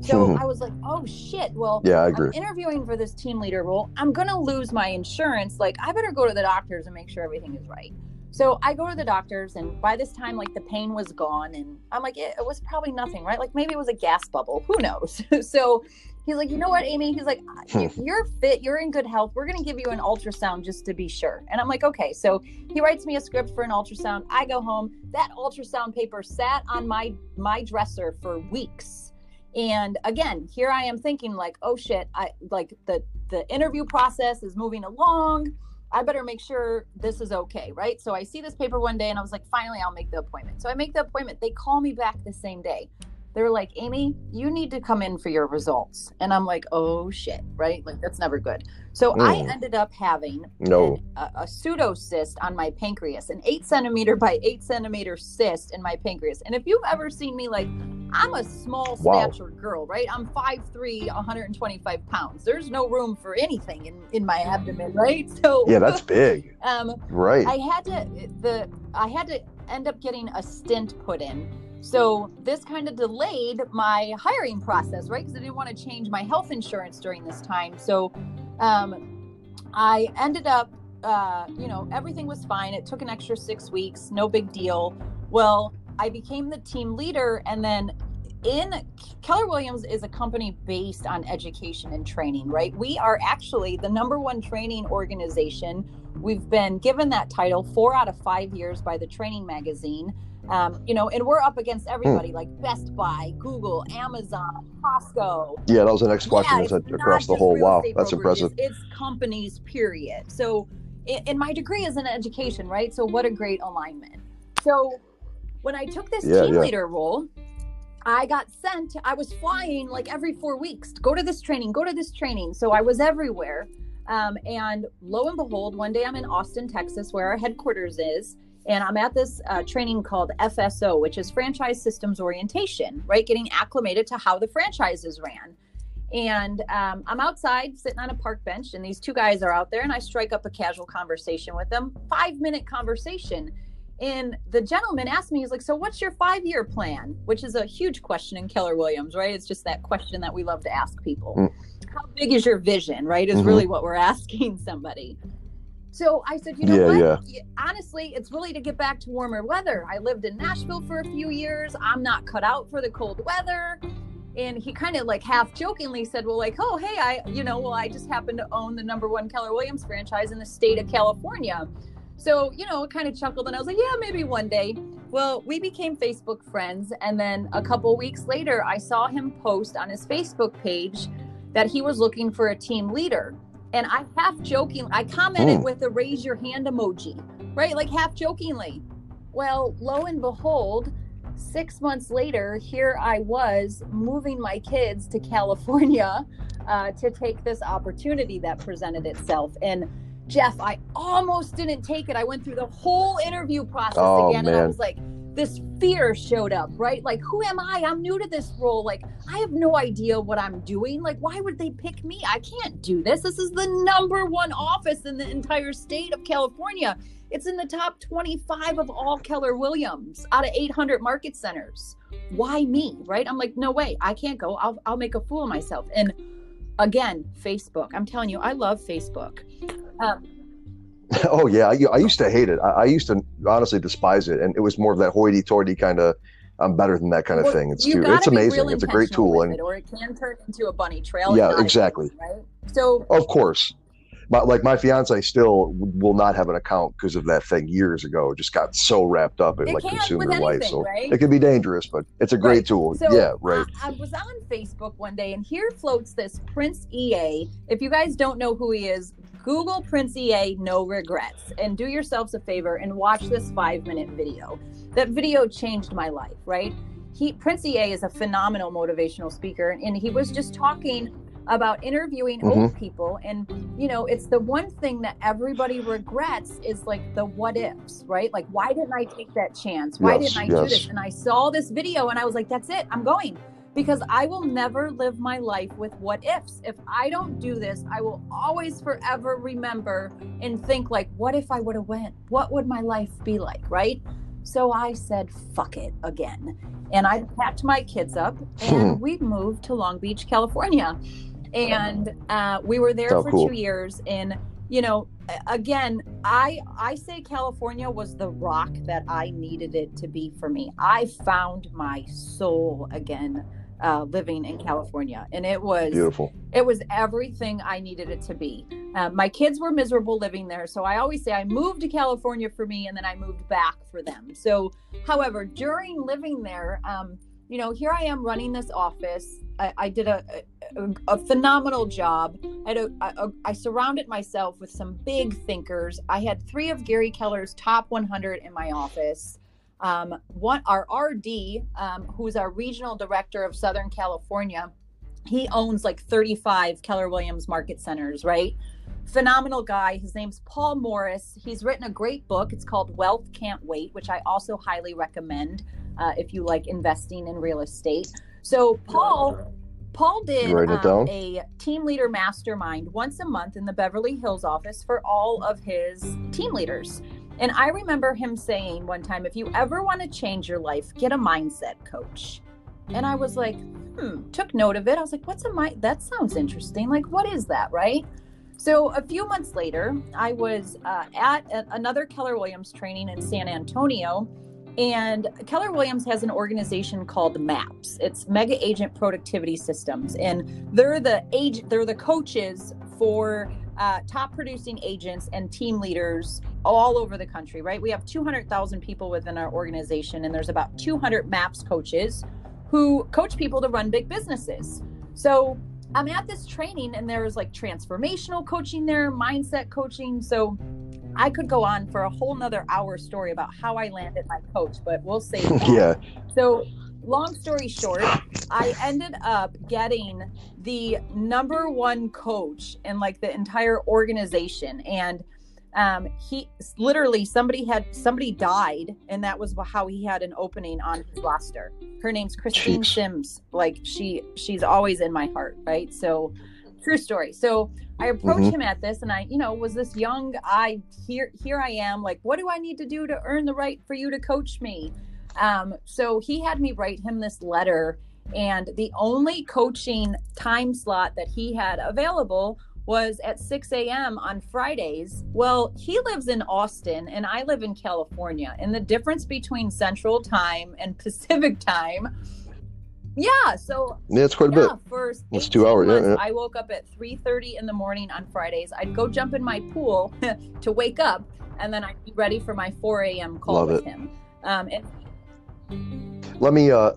[0.03, 2.27] so i was like oh shit well Yeah, I agree.
[2.27, 3.89] I'm interviewing for this team leader role.
[3.97, 5.59] I'm going to lose my insurance.
[5.59, 7.93] Like, I better go to the doctors and make sure everything is right.
[8.31, 11.55] So I go to the doctors, and by this time, like, the pain was gone.
[11.55, 13.39] And I'm like, it, it was probably nothing, right?
[13.39, 14.63] Like, maybe it was a gas bubble.
[14.67, 15.23] Who knows?
[15.49, 15.85] so
[16.27, 17.13] he's like, you know what, Amy?
[17.13, 18.03] He's like, "You- hmm.
[18.05, 18.63] you're fit.
[18.63, 19.33] You're in good health.
[19.35, 21.45] We're going to give you an ultrasound just to be sure.
[21.51, 22.13] And I'm like, okay.
[22.13, 24.25] So he writes me a script for an ultrasound.
[24.29, 24.93] I go home.
[25.13, 29.13] That ultrasound paper sat on my my dresser for weeks
[29.57, 34.43] and again here i am thinking like oh shit i like the the interview process
[34.43, 35.51] is moving along
[35.93, 39.09] i better make sure this is okay right so i see this paper one day
[39.09, 41.51] and i was like finally i'll make the appointment so i make the appointment they
[41.51, 42.89] call me back the same day
[43.37, 47.11] they're like amy you need to come in for your results and i'm like oh
[47.11, 49.51] shit right like that's never good so i Mm.
[49.53, 50.95] ended up having No.
[50.95, 55.83] an- a, a pseudocyst on my pancreas, an eight centimeter by eight centimeter cyst in
[55.83, 56.43] my pancreas.
[56.47, 57.69] And if you've ever seen me, like,
[58.13, 59.31] I'm a small Wow.
[59.31, 60.07] statured girl, right?
[60.11, 62.45] I'm 5'3, 125 pounds.
[62.45, 65.29] There's no room for anything in, in my abdomen, right?
[65.43, 66.55] So, Yeah, that's big.
[66.63, 67.47] um, Right.
[67.47, 68.07] I had to
[68.41, 71.49] the I had to end up getting a stint put in.
[71.87, 75.25] So this kind of delayed my hiring process, right?
[75.25, 77.79] Because I didn't want to change my health insurance during this time.
[77.79, 78.13] So
[78.59, 79.37] um,
[79.73, 82.75] I ended up, uh, you know, everything was fine.
[82.75, 84.97] It took an extra six weeks, no big deal.
[85.31, 87.93] Well, I became the team leader, and then
[88.43, 88.85] in
[89.23, 92.75] Keller Williams is a company based on education and training, right?
[92.77, 95.89] We are actually the number one training organization.
[96.21, 100.13] We've been given that title four out of five years by the Training Magazine.
[100.49, 105.63] Um, you know, and we're up against everybody like Best Buy, Google, Amazon, Costco.
[105.67, 106.59] Yeah, that was the next question.
[106.59, 107.59] Yeah, is it's that across the whole?
[107.59, 108.53] Wow, that's impressive.
[108.57, 110.31] It's companies, period.
[110.31, 110.69] So,
[111.27, 112.95] and my degree is in education, right?
[112.95, 114.23] So, what a great alignment.
[114.63, 115.01] So,
[115.63, 116.61] when I took this Yeah, team yeah.
[116.61, 117.27] leader role,
[118.07, 118.95] I got sent.
[119.05, 120.93] I was flying like every four weeks.
[120.93, 121.73] Go to this training.
[121.73, 122.55] Go to this training.
[122.55, 123.67] So I was everywhere.
[124.07, 128.37] Um, and lo and behold, one day I'm in Austin, Texas, where our headquarters is,
[128.69, 133.27] and I'm at this uh, training called FSO, which is Franchise Systems Orientation, right?
[133.27, 135.55] Getting acclimated to how the franchises ran.
[136.13, 139.71] And um, I'm outside sitting on a park bench, and these two guys are out
[139.71, 141.95] there, and I strike up a casual conversation with them.
[142.09, 143.51] Five minute conversation.
[143.99, 147.17] And the gentleman asked me, he's like, So what's your five year plan?
[147.25, 149.35] Which is a huge question in Keller Williams, right?
[149.35, 151.35] It's just that question that we love to ask people.
[151.39, 151.53] Mm.
[151.95, 153.27] How big is your vision, right?
[153.29, 153.47] Is Mhm.
[153.47, 155.17] really what we're asking somebody.
[155.97, 157.25] So I said, You know Yeah, what?
[157.25, 159.87] Y- Honestly, it's really to get back to warmer weather.
[159.91, 161.75] I lived in Nashville for a few years.
[161.81, 163.81] I'm not cut out for the cold weather
[164.37, 167.59] and he kind of like half jokingly said well like oh hey i you know
[167.59, 170.79] well i just happen to own the number one keller williams franchise in the state
[170.79, 171.67] of california
[172.19, 174.77] so you know kind of chuckled and i was like yeah maybe one day
[175.11, 179.75] well we became facebook friends and then a couple weeks later i saw him post
[179.75, 181.09] on his facebook page
[181.57, 183.35] that he was looking for a team leader.
[183.77, 185.63] And I half joking, I commented Hmm.
[185.65, 187.23] with a raise your hand emoji,
[187.55, 187.75] right?
[187.77, 188.83] Like half jokingly.
[189.35, 190.91] Well, lo and behold,
[191.35, 196.25] six months later, here I was moving my kids to California
[196.67, 199.55] uh, to take this opportunity that presented itself.
[199.61, 199.87] And
[200.27, 202.17] Jeff, I almost didn't take it.
[202.17, 204.97] I went through the whole interview process Oh, again, and I was like,
[205.37, 207.05] this fear showed up, right?
[207.05, 207.85] Like, who am I?
[207.87, 208.83] I'm new to this role.
[208.83, 211.03] Like, I have no idea what I'm doing.
[211.03, 212.23] Like, why would they pick me?
[212.27, 213.21] I can't do this.
[213.21, 216.97] This is the number one office in the entire state of California.
[217.31, 221.97] It's in the top 25 of all Keller Williams out of 800 market centers.
[222.31, 222.97] Why me?
[223.05, 223.29] Right?
[223.29, 223.97] I'm like, no way.
[224.01, 224.55] I can't go.
[224.57, 225.87] I'll, I'll make a fool of myself.
[225.95, 226.15] And
[226.79, 227.91] again, Facebook.
[227.93, 229.41] I'm telling you, I love Facebook.
[230.01, 230.25] Um,
[231.31, 232.59] Oh yeah, I, I used to hate it.
[232.61, 236.01] I, I used to honestly despise it, and it was more of that hoity-toity kind
[236.01, 236.17] of.
[236.59, 237.71] I'm better than that kind of well, thing.
[237.71, 238.67] It's too, it's amazing.
[238.67, 241.37] real It's a great tool, and it, or it can turn into a bunny trail.
[241.37, 242.11] Yeah, exactly.
[242.19, 242.43] Right.
[242.73, 243.75] So of course,
[244.29, 248.05] but like my fiance still will not have an account because of that thing years
[248.05, 248.33] ago.
[248.33, 250.65] It just got so wrapped up it, It like her life.
[250.65, 251.13] So right?
[251.13, 252.67] it can be dangerous, but it's a great Right.
[252.67, 252.95] tool.
[252.95, 253.67] So yeah, right.
[253.83, 257.49] I, I was on Facebook one day, and here floats this Prince EA.
[257.69, 259.13] If you guys don't know who he is,
[259.47, 264.09] Google Prince EA, no regrets, and do yourselves a favor and watch this five minute
[264.09, 264.59] video.
[264.97, 266.75] That video changed my life, right?
[267.17, 271.15] He Prince EA is a phenomenal motivational speaker, and he was just talking
[271.47, 272.77] about interviewing old mm-hmm.
[272.77, 273.21] people.
[273.25, 273.47] And
[273.79, 278.33] you know it's the one thing that everybody regrets is like the what ifs right?
[278.33, 280.01] Like why didn't i take that chance?
[280.01, 280.89] Why Yes, didn't i do this?
[280.89, 282.89] and i saw this video and i was like that's it.
[282.91, 283.39] I'm going
[283.77, 286.61] because i will never live my life with what ifs.
[286.65, 290.11] If i don't do this i will always forever remember
[290.41, 292.15] and think like what if i would have went?
[292.31, 294.03] What would my life be like right?
[294.43, 296.57] So i said fuck it again.
[296.93, 300.99] And i packed my kids up and we moved to long beach california.
[301.55, 303.49] And uh, we were there Oh, for cool.
[303.49, 304.01] two years.
[304.07, 304.37] And
[304.69, 305.07] you know
[305.49, 310.49] again i i say california was the rock that i needed it to be for
[310.49, 310.73] me.
[310.79, 313.45] I found my soul again
[313.83, 316.33] uh, living in california and it was Beautiful.
[316.53, 318.67] it was everything I needed it to be.
[318.95, 322.49] Um, my kids were miserable living there, so I always say I moved to California
[322.49, 324.35] for me, and then I moved back for them.
[324.35, 324.73] So,
[325.07, 329.45] however, during living there, um, you know, here I am running this office.
[329.59, 330.25] I, I did a,
[330.77, 332.39] a, a phenomenal job.
[332.65, 336.01] I, had a, I, I surrounded myself with some big thinkers.
[336.09, 339.39] I had three of Gary Keller's top 100 in my office.
[339.81, 344.73] Um, one, our RD, um, who's our regional director of Southern California,
[345.27, 348.57] he owns like 35 Keller Williams market centers, right?
[349.07, 349.99] Phenomenal guy.
[349.99, 351.39] His name's Paul Morris.
[351.43, 352.53] He's written a great book.
[352.53, 355.63] It's called Wealth Can't Wait, which I also highly recommend
[355.99, 358.09] uh, if you like investing in real estate.
[358.43, 359.53] So, Paul.
[359.93, 363.73] Paul did You writing it um, a team leader mastermind once a month in the
[363.73, 367.01] Beverly Hills office for all of his team leaders.
[367.39, 370.95] And I remember him saying one time, if you ever want to change your life,
[370.95, 372.41] get a mindset coach.
[372.89, 373.57] And I was like,
[373.99, 374.99] hmm, took note of it.
[374.99, 375.83] I was like, what's a mind?
[375.83, 376.89] That sounds interesting.
[376.89, 378.05] Like, what is that, right?
[378.57, 383.21] So a few months later, I was uh, at a- another Keller Williams training in
[383.21, 384.29] San Antonio.
[384.79, 387.97] And Keller Williams has an organization called MAPS.
[388.01, 394.35] It's Mega Agent Productivity Systems, and they're the age they're the coaches for uh, top
[394.35, 397.63] producing agents and team leaders all over the country.
[397.63, 397.81] Right?
[397.81, 402.25] We have 200,000 people within our organization, and there's about 200 MAPS coaches
[402.69, 404.83] who coach people to run big businesses.
[405.15, 405.59] So
[405.95, 410.21] I'm at this training, and there's like transformational coaching there, mindset coaching.
[410.21, 410.59] So
[411.17, 414.41] I could go on for a whole nother hour story about how I landed my
[414.55, 415.69] coach, but we'll save that.
[415.69, 415.95] yeah.
[416.35, 416.67] So,
[417.03, 418.03] long story short,
[418.51, 420.23] I ended up getting
[420.63, 424.81] the number one coach in like the entire organization.
[424.81, 425.23] And
[425.75, 430.81] um, he literally somebody had somebody died, and that was how he had an opening
[430.81, 431.71] on his roster.
[432.03, 432.95] Her name's Christine Jeez.
[432.95, 433.43] Sims.
[433.53, 435.93] Like she, she's always in my heart, right?
[435.93, 436.33] So,
[436.83, 437.33] true story.
[437.33, 438.55] So I approached Mhm.
[438.55, 440.35] him at this, and I, you know, was this young.
[440.45, 442.03] I here, here I am.
[442.03, 444.61] Like, what do I need to do to earn the right for you to coach
[444.61, 444.93] me?
[445.39, 447.99] Um, so he had me write him this letter,
[448.35, 454.17] and the only coaching time slot that he had available was at 6 a.m.
[454.19, 455.25] on Fridays.
[455.33, 460.23] Well, he lives in Austin and I live in California, and the difference between Central
[460.23, 462.17] Time and Pacific Time.
[463.19, 464.79] Yeah, so Yeah, it's quite a yeah, bit.
[464.91, 466.17] First, it's two hours, yeah, yeah.
[466.21, 468.73] I woke up at 3:30 in the morning on Fridays.
[468.77, 470.13] I'd go jump in my pool
[470.61, 471.25] to wake up,
[471.59, 473.39] and then I'd be ready for my 4 a.m.
[473.39, 473.85] call Love with it.
[473.85, 474.11] him.
[474.45, 476.93] Um, and Let me uh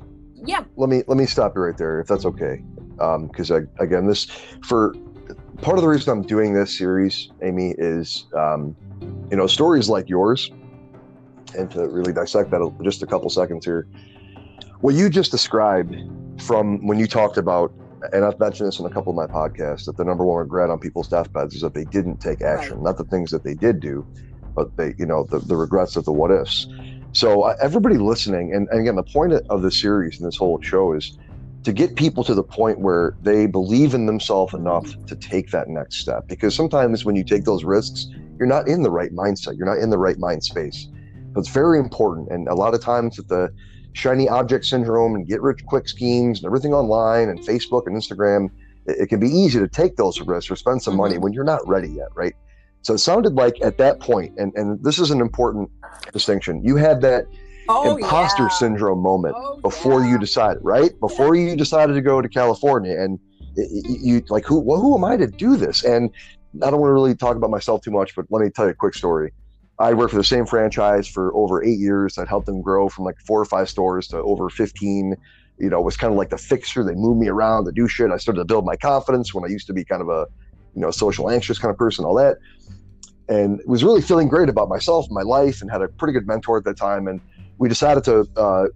[0.45, 2.61] yeah, let me let me stop you right there if that's okay.
[2.97, 4.25] because um, again, this
[4.63, 4.95] for
[5.61, 8.75] part of the reason I'm doing this series, Amy, is um,
[9.29, 10.51] you know stories like yours,
[11.57, 13.87] and to really dissect that just a couple seconds here.
[14.81, 15.95] What you just described
[16.41, 17.73] from when you talked about,
[18.13, 20.69] and I've mentioned this in a couple of my podcasts, that the number one regret
[20.69, 22.83] on people's deathbeds is that they didn't take action, right.
[22.83, 24.07] not the things that they did do,
[24.55, 26.67] but they, you know, the, the regrets of the what ifs.
[27.11, 30.61] So uh, everybody listening, and, and again, the point of the series and this whole
[30.61, 31.17] show is
[31.63, 35.67] to get people to the point where they believe in themselves enough to take that
[35.67, 36.27] next step.
[36.27, 39.79] Because sometimes when you take those risks, you're not in the right mindset, you're not
[39.79, 40.87] in the right mind space.
[41.33, 42.29] So it's very important.
[42.31, 43.53] And a lot of times with the
[43.93, 48.49] shiny object syndrome and get rich quick schemes and everything online and Facebook and Instagram,
[48.85, 51.23] it, it can be easy to take those risks or spend some money mm-hmm.
[51.23, 52.33] when you're not ready yet, right?
[52.81, 55.69] So it sounded like at that point, and, and this is an important
[56.13, 57.25] distinction, you had that
[57.67, 58.49] oh, imposter yeah.
[58.49, 60.11] syndrome moment oh, before yeah.
[60.11, 60.97] you decided, right?
[60.99, 61.51] Before yeah.
[61.51, 63.19] you decided to go to California, and
[63.55, 65.83] you like, who well, who am I to do this?
[65.83, 66.09] And
[66.63, 68.71] I don't want to really talk about myself too much, but let me tell you
[68.71, 69.31] a quick story.
[69.79, 72.17] I worked for the same franchise for over eight years.
[72.17, 75.15] I'd helped them grow from like four or five stores to over 15.
[75.57, 76.83] You know, was kind of like the fixer.
[76.83, 78.11] They moved me around to do shit.
[78.11, 80.27] I started to build my confidence when I used to be kind of a,
[80.75, 82.37] you know, social anxious kind of person, all that.
[83.27, 86.57] And was really feeling great about myself my life and had a pretty good mentor
[86.57, 87.07] at that time.
[87.07, 87.21] And
[87.59, 88.67] we decided to uh,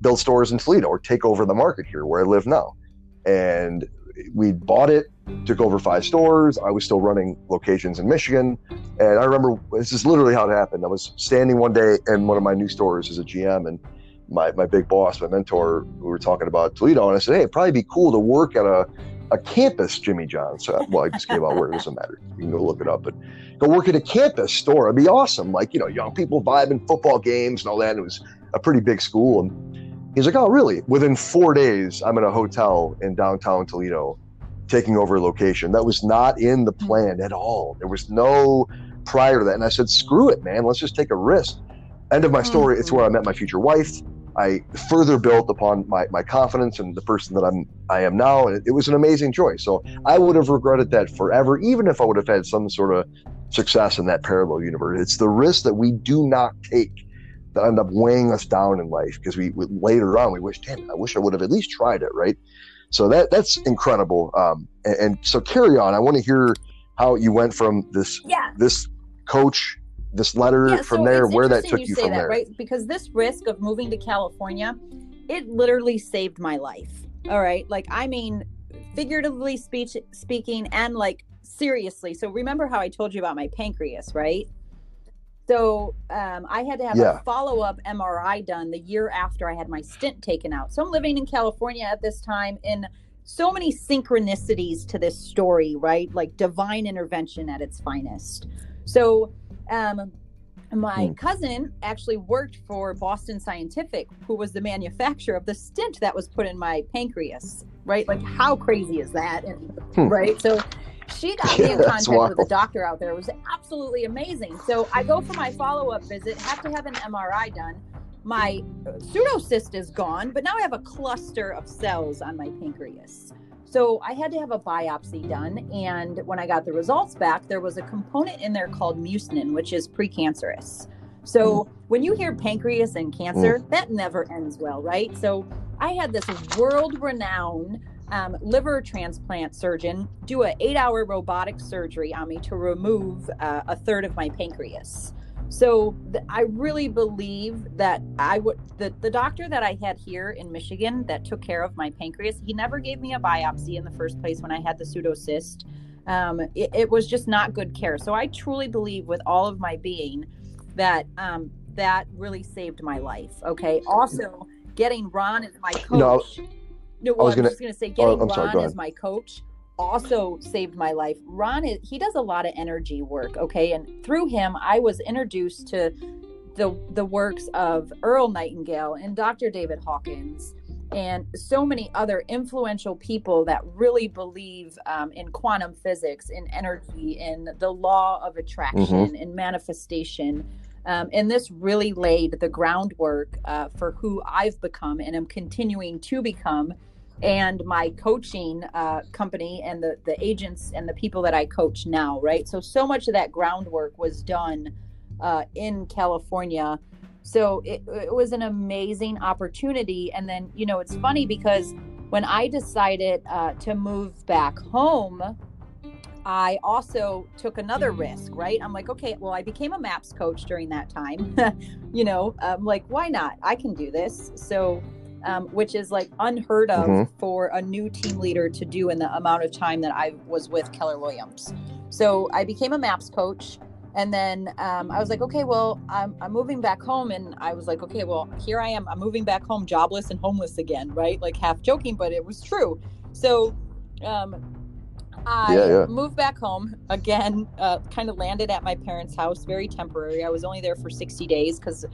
[0.00, 2.76] build stores in Toledo or take over the market here where I live now.
[3.24, 3.88] And
[4.34, 5.06] we bought it,
[5.44, 6.58] took over five stores.
[6.58, 8.58] I was still running locations in Michigan.
[8.98, 10.84] And I remember this is literally how it happened.
[10.84, 13.78] I was standing one day in one of my new stores as a GM, and
[14.28, 17.08] my, my big boss, my mentor, we were talking about Toledo.
[17.08, 18.86] And I said, Hey, it'd probably be cool to work at a,
[19.30, 20.64] a campus Jimmy John's.
[20.64, 22.20] So, well, I just gave out where it doesn't matter.
[22.36, 23.02] You can go look it up.
[23.02, 23.14] But
[23.58, 24.88] go work at a campus store.
[24.88, 25.52] It'd be awesome.
[25.52, 27.90] Like, you know, young people vibing football games and all that.
[27.90, 29.40] And it was a pretty big school.
[29.40, 30.82] And he's like, oh, really?
[30.86, 34.18] Within four days, I'm in a hotel in downtown Toledo
[34.68, 35.72] taking over a location.
[35.72, 37.76] That was not in the plan at all.
[37.78, 38.68] There was no
[39.04, 39.54] prior to that.
[39.54, 40.64] And I said, screw it, man.
[40.64, 41.58] Let's just take a risk.
[42.12, 42.74] End of my story.
[42.74, 42.80] Mm-hmm.
[42.80, 43.90] It's where I met my future wife.
[44.38, 48.46] I further built upon my, my confidence and the person that I'm I am now,
[48.46, 49.64] and it, it was an amazing choice.
[49.64, 52.94] So I would have regretted that forever, even if I would have had some sort
[52.94, 53.08] of
[53.50, 55.00] success in that parallel universe.
[55.00, 56.92] It's the risk that we do not take
[57.54, 60.60] that end up weighing us down in life because we, we, later on we wish,
[60.60, 62.36] damn, I wish I would have at least tried it, right?
[62.90, 64.30] So that that's incredible.
[64.36, 65.94] Um, and, and, so carry on.
[65.94, 66.54] I want to hear
[66.96, 68.52] how you went from this yeah.
[68.56, 68.88] this
[69.26, 69.77] coach,
[70.12, 72.46] this letter yeah, from so there, where that took you, you from that, there, right?
[72.56, 74.74] Because this risk of moving to California,
[75.28, 76.90] it literally saved my life.
[77.28, 78.44] All right, like I mean,
[78.94, 82.14] figuratively speech speaking, and like seriously.
[82.14, 84.48] So remember how I told you about my pancreas, right?
[85.48, 87.18] So um, I had to have yeah.
[87.18, 90.72] a follow up MRI done the year after I had my stent taken out.
[90.74, 92.86] So I'm living in California at this time in
[93.24, 96.12] so many synchronicities to this story, right?
[96.14, 98.46] Like divine intervention at its finest.
[98.84, 99.32] So
[99.70, 100.12] um,
[100.72, 101.12] my hmm.
[101.14, 106.28] cousin actually worked for Boston Scientific, who was the manufacturer of the stent that was
[106.28, 108.06] put in my pancreas, right?
[108.06, 109.44] Like, how crazy is that?
[109.44, 109.58] And,
[109.94, 110.08] hmm.
[110.08, 110.40] Right.
[110.40, 110.60] So
[111.16, 113.10] she got me in contact with a doctor out there.
[113.10, 114.58] It was absolutely amazing.
[114.66, 117.80] So I go for my follow up visit, have to have an MRI done.
[118.24, 123.32] My pseudocyst is gone, but now I have a cluster of cells on my pancreas.
[123.70, 125.68] So I had to have a biopsy done.
[125.72, 129.52] And when I got the results back, there was a component in there called mucinin,
[129.52, 130.88] which is precancerous.
[131.24, 131.68] So mm.
[131.88, 133.70] when you hear pancreas and cancer, mm.
[133.70, 135.14] that never ends well, right?
[135.16, 135.46] So
[135.80, 136.26] I had this
[136.56, 142.56] world renowned um, liver transplant surgeon do an eight hour robotic surgery on me to
[142.56, 145.12] remove uh, a third of my pancreas.
[145.48, 150.30] So th- I really believe that I would the, the doctor that I had here
[150.30, 153.84] in Michigan that took care of my pancreas, he never gave me a biopsy in
[153.84, 155.64] the first place when I had the pseudocyst.
[156.06, 157.98] Um, it, it, was just not good care.
[157.98, 160.24] So I truly believe with all of my being
[160.74, 163.32] that um, that really saved my life.
[163.42, 163.82] Okay.
[163.86, 165.98] Also, getting Ron as my coach.
[165.98, 166.22] No
[167.00, 168.90] no, well, I was gonna, just going to say, getting oh, Ron sorry, as my
[168.90, 169.42] coach
[169.78, 171.16] also saved my life.
[171.24, 173.36] Ron, is, he does a lot of energy work.
[173.36, 175.92] Okay, and through him, I was introduced to
[176.56, 179.50] the the works of Earl Nightingale and Dr.
[179.50, 180.54] David Hawkins
[180.92, 187.12] and so many other influential people that really believe um, in quantum physics, in energy,
[187.12, 189.14] in the law of attraction, mm-hmm.
[189.14, 190.48] in manifestation.
[190.86, 196.00] Um, and this really laid the groundwork uh, for who I've become and am continuing
[196.00, 196.72] to become
[197.22, 201.86] and my coaching uh, company and the the agents and the people that I coach
[201.86, 202.46] now, right?
[202.46, 204.72] So so much of that groundwork was done
[205.20, 206.78] uh, in California.
[207.22, 210.12] So it, it was an amazing opportunity.
[210.12, 211.74] And then you know it's funny because
[212.10, 215.36] when I decided uh, to move back home,
[216.24, 218.58] I also took another risk, right?
[218.62, 221.34] I'm like, okay, well, I became a MAPS coach during that time.
[221.92, 223.38] you know, I'm like, why not?
[223.42, 224.32] I can do this.
[224.34, 224.82] So,
[225.24, 227.18] um, which is like unheard of mm-hmm.
[227.18, 230.48] for a new team leader to do in the amount of time that I was
[230.48, 231.52] with Keller Williams.
[231.90, 233.58] So I became a MAPS coach.
[233.94, 237.10] And then um, I was like, okay, well, I'm, I'm moving back home.
[237.10, 238.86] And I was like, okay, well, here I am.
[238.86, 241.20] I'm moving back home, jobless and homeless again, right?
[241.20, 242.80] Like half joking, but it was true.
[243.12, 243.56] So
[244.04, 244.57] um,
[245.26, 245.86] I yeah, yeah.
[245.86, 250.24] moved back home again, uh, kind of landed at my parents' house, very temporary.
[250.24, 251.84] I was only there for 60 days because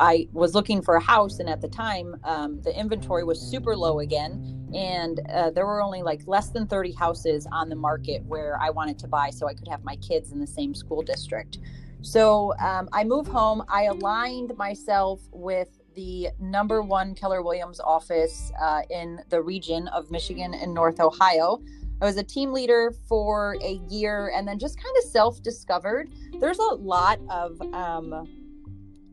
[0.00, 1.38] I was looking for a house.
[1.38, 5.82] And at the time, um, the inventory was super low again and uh, there were
[5.82, 9.46] only like less than 30 houses on the market where I wanted to buy so
[9.46, 11.58] I could have my kids in the same school district.
[12.02, 13.64] So um, I moved home.
[13.68, 20.10] I aligned myself with the number one Keller Williams office uh, in the region of
[20.10, 21.60] Michigan and North Ohio.
[22.00, 26.10] I was a team leader for a year and then just kind of self discovered.
[26.38, 28.28] There's a lot of um,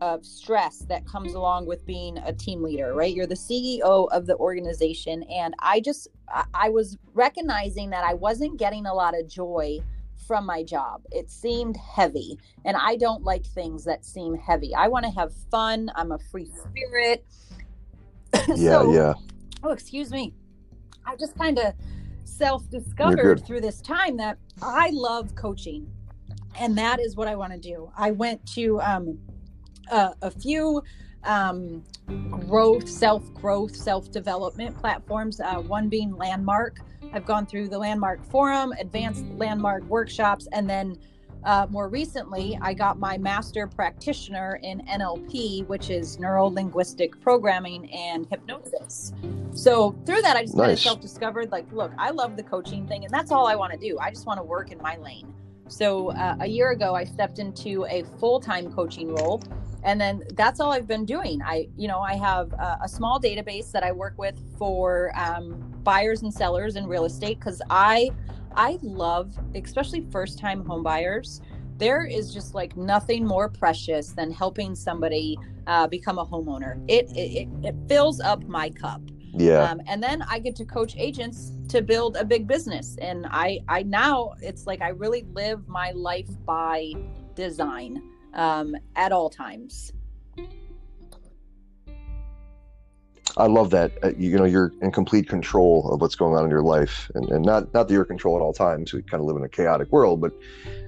[0.01, 3.13] of stress that comes along with being a team leader, right?
[3.13, 5.23] You're the CEO of the organization.
[5.23, 6.09] And I just,
[6.53, 9.79] I was recognizing that I wasn't getting a lot of joy
[10.27, 11.03] from my job.
[11.11, 12.37] It seemed heavy.
[12.65, 14.73] And I don't like things that seem heavy.
[14.75, 15.89] I want to have fun.
[15.95, 17.25] I'm a free spirit.
[18.49, 19.13] yeah, so, yeah.
[19.63, 20.33] Oh, excuse me.
[21.05, 21.73] I just kind of
[22.25, 25.89] self discovered through this time that I love coaching.
[26.59, 27.91] And that is what I want to do.
[27.97, 29.19] I went to, um,
[29.91, 30.81] uh, a few
[31.23, 31.83] um,
[32.29, 36.79] growth, self growth, self development platforms, uh, one being Landmark.
[37.13, 40.97] I've gone through the Landmark Forum, advanced Landmark workshops, and then
[41.45, 47.89] uh, more recently, I got my master practitioner in NLP, which is neuro linguistic programming
[47.91, 49.13] and hypnosis.
[49.53, 50.63] So through that, I just nice.
[50.63, 53.55] kind of self discovered like, look, I love the coaching thing, and that's all I
[53.55, 53.97] want to do.
[53.99, 55.33] I just want to work in my lane.
[55.67, 59.41] So uh, a year ago, I stepped into a full time coaching role
[59.85, 63.19] and then that's all i've been doing i you know i have a, a small
[63.21, 68.09] database that i work with for um, buyers and sellers in real estate because i
[68.55, 71.41] i love especially first time homebuyers.
[71.77, 75.37] there is just like nothing more precious than helping somebody
[75.67, 79.01] uh, become a homeowner it, it it fills up my cup
[79.33, 83.25] yeah um, and then i get to coach agents to build a big business and
[83.29, 86.93] i i now it's like i really live my life by
[87.35, 88.01] design
[88.35, 89.91] um, at all times.
[93.37, 93.91] I love that.
[94.03, 97.11] Uh, you, you, know, you're in complete control of what's going on in your life,
[97.15, 98.93] and, and not not that you're in control at all times.
[98.93, 100.31] We kind of live in a chaotic world, but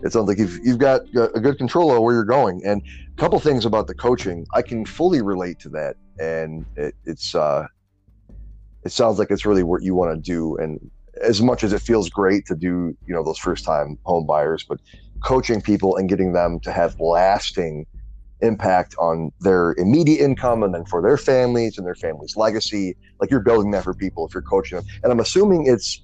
[0.04, 2.62] it sounds like you've you've got a good control of where you're going.
[2.66, 6.96] And a couple things about the coaching, I can fully relate to that, and it,
[7.06, 7.68] it's uh,
[8.84, 10.56] it sounds like it's really what you want to do.
[10.58, 10.80] And
[11.22, 14.64] as much as it feels great to do, you know, those first time home buyers,
[14.68, 14.80] but
[15.24, 17.86] coaching people and getting them to have lasting
[18.42, 22.96] impact on their immediate income and then for their families and their family's legacy.
[23.20, 24.86] Like you're building that for people if you're coaching them.
[25.04, 26.02] And I'm assuming it's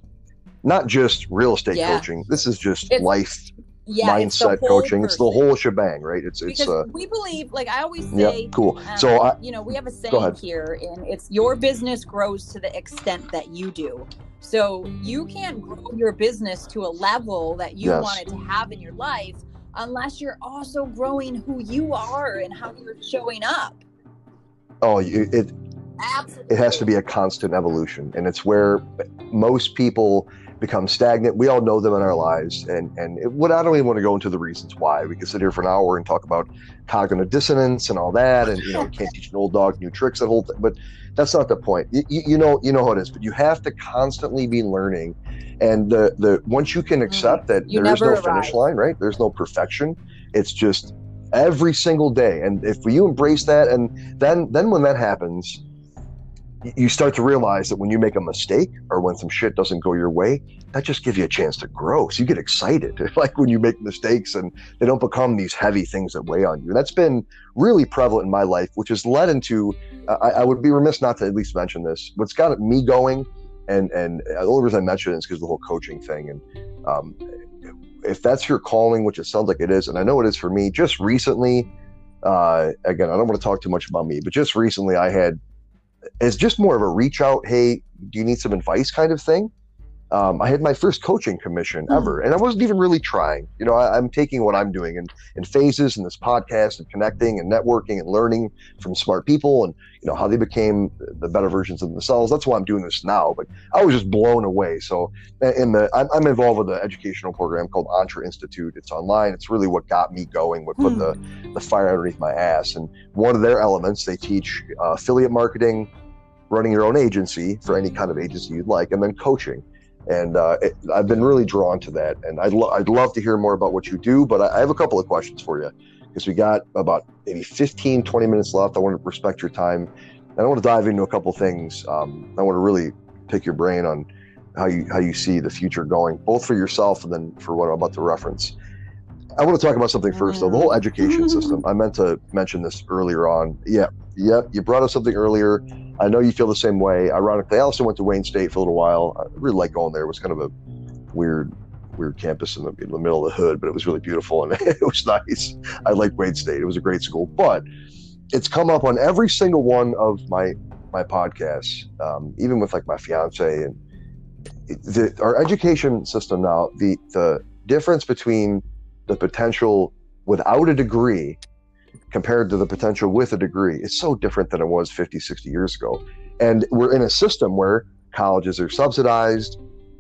[0.64, 1.96] not just real estate yeah.
[1.96, 2.26] coaching.
[2.30, 3.38] This is just it's, life
[3.86, 5.02] yeah, mindset it's coaching.
[5.02, 5.06] Person.
[5.06, 6.24] It's the whole shebang, right?
[6.24, 8.78] It's because it's uh, we believe, like I always say, yeah, cool.
[8.78, 12.46] Um, so I, you know, we have a saying here, and it's your business grows
[12.48, 14.08] to the extent that you do.
[14.40, 18.04] So you can't grow your business to a level that you yes.
[18.04, 19.36] wanted to have in your life
[19.76, 23.76] unless you're also growing who you are and how you're showing up.
[24.82, 25.52] Oh, it
[26.00, 26.56] Absolutely.
[26.56, 28.82] it has to be a constant evolution, and it's where
[29.32, 30.28] most people
[30.60, 31.36] become stagnant.
[31.36, 33.98] We all know them in our lives, and and it, what I don't even want
[33.98, 35.06] to go into the reasons why.
[35.06, 36.50] We could sit here for an hour and talk about
[36.88, 40.20] cognitive dissonance and all that, and you know, can't teach an old dog new tricks.
[40.20, 40.76] That whole thing, but
[41.16, 41.88] that's not the point.
[41.92, 43.10] You, you, know, you know how it is.
[43.10, 45.16] But you have to constantly be learning,
[45.62, 47.08] and the the once you can mm-hmm.
[47.08, 48.24] accept that you there is no arrive.
[48.24, 49.00] finish line, right?
[49.00, 49.96] There's no perfection.
[50.34, 50.94] It's just
[51.34, 55.64] every single day, and if you embrace that, and then then when that happens
[56.76, 59.80] you start to realize that when you make a mistake or when some shit doesn't
[59.80, 60.42] go your way,
[60.72, 62.10] that just gives you a chance to grow.
[62.10, 65.86] So you get excited, like when you make mistakes and they don't become these heavy
[65.86, 66.70] things that weigh on you.
[66.70, 69.76] And that's been really prevalent in my life, which has led into,
[70.08, 72.12] uh, I, I, would be remiss not to at least mention this.
[72.16, 73.26] What's got me going,
[73.68, 76.30] and and the only reason I mention it is because the whole coaching thing.
[76.30, 76.42] And
[76.86, 77.16] um,
[78.04, 80.36] if that's your calling, which it sounds like it is, and I know it is
[80.36, 81.72] for me, just recently,
[82.24, 85.10] uh, again, I don't want to talk too much about me, but just recently I
[85.10, 85.40] had,
[86.22, 89.22] it's just more of a reach out, hey, do you need some advice kind of
[89.22, 89.52] thing?
[90.14, 91.94] Um, I had my first coaching commission hmm.
[91.94, 93.48] ever, and I wasn't even really trying.
[93.58, 96.88] You know, I, am taking what I'm doing in, in phases in this podcast and
[96.90, 101.28] connecting and networking and learning from smart people and you know how they became the
[101.28, 102.30] better versions of themselves.
[102.30, 103.34] That's why I'm doing this now.
[103.36, 104.80] But I was just blown away.
[104.80, 105.12] So,
[105.42, 108.76] in the I'm, I'm involved with an educational program called Entre Institute.
[108.78, 109.34] It's online.
[109.34, 110.66] It's really what got me going.
[110.66, 111.18] What put the
[111.54, 112.76] the fire underneath my ass.
[112.76, 115.90] And one of their elements they teach uh, affiliate marketing,
[116.50, 119.64] running your own agency for any kind of agency you'd like, and then coaching
[120.08, 122.18] and uh, it, I've been really drawn to that.
[122.24, 124.60] And I'd, lo- I'd love to hear more about what you do, but I, I
[124.60, 125.72] have a couple of questions for you
[126.14, 128.76] because we got about maybe 15, 20 minutes left.
[128.76, 129.88] I want to respect your time.
[130.36, 131.84] And I want to dive into a couple things.
[131.88, 132.92] Um, I want to really
[133.30, 134.06] pick your brain on
[134.58, 137.68] how you how you see the future going, both for yourself and then for what
[137.68, 138.56] I'm about to reference.
[139.38, 140.50] I want to talk about something first, though.
[140.50, 141.64] The whole education system.
[141.66, 143.58] I meant to mention this earlier on.
[143.66, 144.42] Yeah, yeah.
[144.52, 145.64] You brought up something earlier
[146.00, 147.12] I know you feel the same way.
[147.12, 149.16] Ironically, I also went to Wayne State for a little while.
[149.20, 150.04] I really like going there.
[150.04, 150.50] It was kind of a
[151.14, 151.54] weird,
[151.98, 154.44] weird campus in the, in the middle of the hood, but it was really beautiful
[154.44, 155.56] and it was nice.
[155.86, 156.62] I liked Wayne State.
[156.62, 157.64] It was a great school, but
[158.32, 160.54] it's come up on every single one of my
[160.92, 163.76] my podcasts, um, even with like my fiance and
[164.68, 166.70] the, our education system now.
[166.78, 168.64] The the difference between
[169.08, 169.94] the potential
[170.26, 171.38] without a degree
[172.12, 175.50] compared to the potential with a degree it's so different than it was 50, 60
[175.50, 176.06] years ago.
[176.40, 179.58] And we're in a system where colleges are subsidized.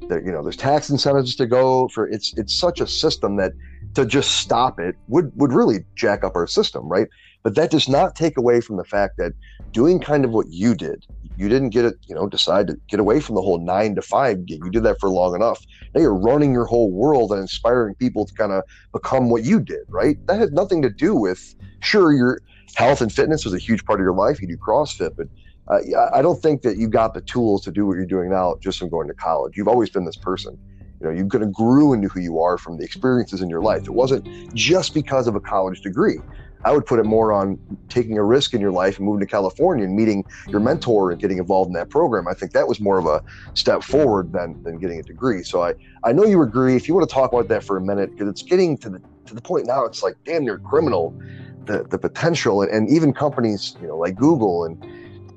[0.10, 2.08] That you know, there's tax incentives to go for.
[2.08, 3.54] It's it's such a system that
[3.96, 7.08] to just stop it would would really jack up our system, right?
[7.44, 9.34] But that does not take away from the fact that
[9.74, 13.00] doing kind of what you did, you didn't get it, you know, decide to get
[13.00, 14.62] away from the whole nine to five gig.
[14.64, 15.60] You did that for long enough.
[15.94, 18.64] Now you're running your whole world and inspiring people to kind of
[18.94, 20.18] become what you did, right?
[20.28, 22.40] That had nothing to do with sure your
[22.76, 24.42] health and fitness was a huge part of your life.
[24.42, 25.28] You do CrossFit, but
[25.68, 25.80] uh,
[26.14, 28.80] I don't think that you got the tools to do what you're doing now just
[28.80, 29.54] from going to college.
[29.56, 30.58] You've always been this person.
[31.00, 33.62] You know, you kind of grew into who you are from the experiences in your
[33.62, 33.84] life.
[33.88, 36.20] It wasn't just because of a college degree.
[36.66, 37.60] I would put it more on
[37.90, 41.20] taking a risk in your life and moving to California and meeting your mentor and
[41.20, 42.28] getting involved in that program.
[42.28, 43.22] I think that was more of a
[43.54, 45.44] step forward than than getting a degree.
[45.44, 46.76] So I I know you agree.
[46.76, 49.02] If you want to talk about that for a minute, because it's getting to the
[49.26, 51.14] to the point now, it's like damn near criminal
[51.66, 52.62] the, the potential.
[52.62, 54.84] And and even companies you know like google and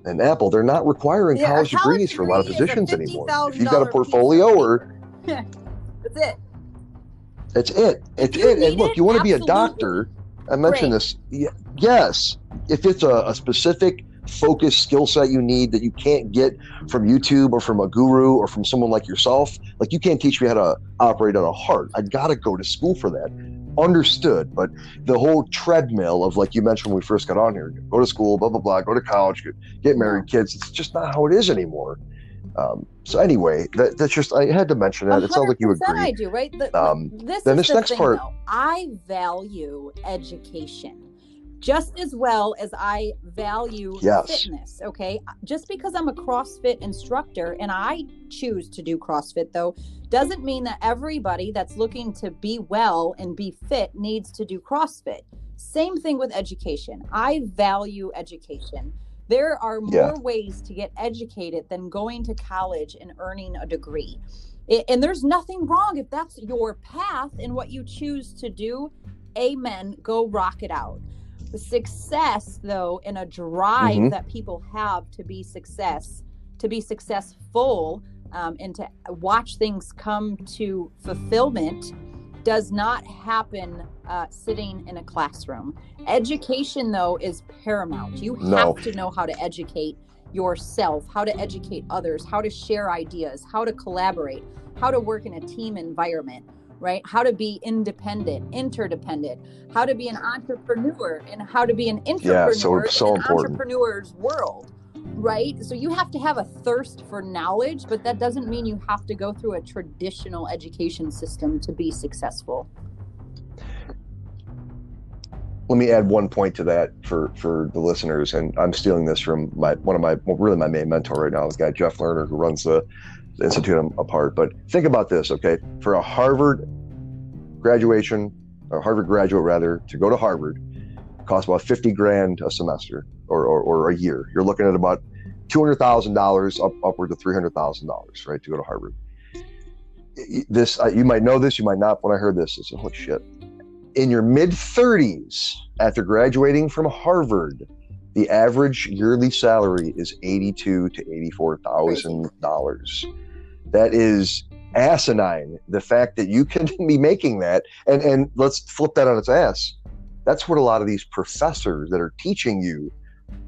[0.04, 3.26] and apple they're not requiring yeah, college, college degrees for a lot of positions anymore.
[3.48, 4.92] If you've got a portfolio or
[5.24, 6.36] that's it.
[7.52, 8.02] That's it.
[8.16, 8.58] It's it.
[8.62, 10.08] And look you want to be a doctor
[10.50, 11.00] i mentioned Great.
[11.00, 11.16] this
[11.76, 12.36] yes
[12.68, 16.56] if it's a, a specific focused skill set you need that you can't get
[16.88, 19.56] from YouTube or from a guru or from someone like yourself.
[19.78, 21.90] Like you can't teach me how to operate on a heart.
[21.94, 23.30] I got to go to school for that
[23.78, 24.54] understood.
[24.54, 24.70] But
[25.04, 28.06] the whole treadmill of like you mentioned when we first got on here, go to
[28.06, 29.46] school, blah blah blah, go to college,
[29.82, 30.54] get married, kids.
[30.54, 31.98] It's just not how it is anymore.
[32.58, 35.22] Um, so anyway, that, that's just I had to mention that.
[35.22, 35.86] It sounds like you agree.
[35.88, 36.50] I do, right?
[36.56, 38.32] The, um, this then this the next thing, part, though.
[38.46, 41.06] I value education
[41.60, 44.44] just as well as I value yes.
[44.44, 44.80] fitness.
[44.84, 45.18] Okay.
[45.44, 49.74] Just because I'm a CrossFit instructor and I choose to do CrossFit, though,
[50.08, 54.60] doesn't mean that everybody that's looking to be well and be fit needs to do
[54.60, 55.22] CrossFit.
[55.56, 57.02] Same thing with education.
[57.10, 58.92] I value education.
[59.28, 60.18] There are more yeah.
[60.20, 64.18] ways to get educated than going to college and earning a degree.
[64.88, 68.90] and there's nothing wrong if that's your path and what you choose to do.
[69.38, 69.96] Amen.
[70.02, 71.00] Go rock it out.
[71.52, 74.08] The success, though, and a drive mm-hmm.
[74.08, 76.24] that people have to be success,
[76.58, 78.02] to be successful,
[78.32, 81.92] um, and to watch things come to fulfillment
[82.46, 85.76] does not happen uh, sitting in a classroom.
[86.06, 88.22] Education, though, is paramount.
[88.22, 88.72] You no.
[88.72, 89.98] have to know how to educate
[90.32, 94.44] yourself, how to educate others, how to share ideas, how to collaborate,
[94.78, 97.02] how to work in a team environment, right?
[97.04, 99.40] How to be independent, interdependent,
[99.74, 103.14] how to be an entrepreneur, and how to be an entrepreneur yeah, so, so in
[103.14, 103.54] an important.
[103.54, 104.72] entrepreneur's world
[105.14, 105.62] right?
[105.64, 109.06] So you have to have a thirst for knowledge, but that doesn't mean you have
[109.06, 112.68] to go through a traditional education system to be successful.
[115.68, 119.18] Let me add one point to that for for the listeners, and I'm stealing this
[119.18, 121.96] from my one of my well, really my main mentor right now, this guy Jeff
[121.96, 122.86] Lerner, who runs the,
[123.36, 124.36] the institute I'm a part.
[124.36, 125.58] But think about this, okay?
[125.80, 126.68] For a Harvard
[127.58, 128.32] graduation,
[128.70, 130.62] or Harvard graduate rather, to go to Harvard,
[131.26, 134.30] costs about 50 grand a semester or, or, or a year.
[134.32, 135.02] You're looking at about
[135.48, 138.94] $200,000 up upward to $300,000, right, to go to Harvard.
[140.48, 142.02] This, uh, you might know this, you might not.
[142.02, 143.22] When I heard this, I said, holy shit.
[143.94, 147.66] In your mid 30s, after graduating from Harvard,
[148.16, 153.04] the average yearly salary is eighty-two to eighty-four thousand dollars.
[153.72, 155.58] That is asinine.
[155.68, 159.28] The fact that you can be making that, and and let's flip that on its
[159.28, 159.74] ass.
[160.26, 162.92] That's what a lot of these professors that are teaching you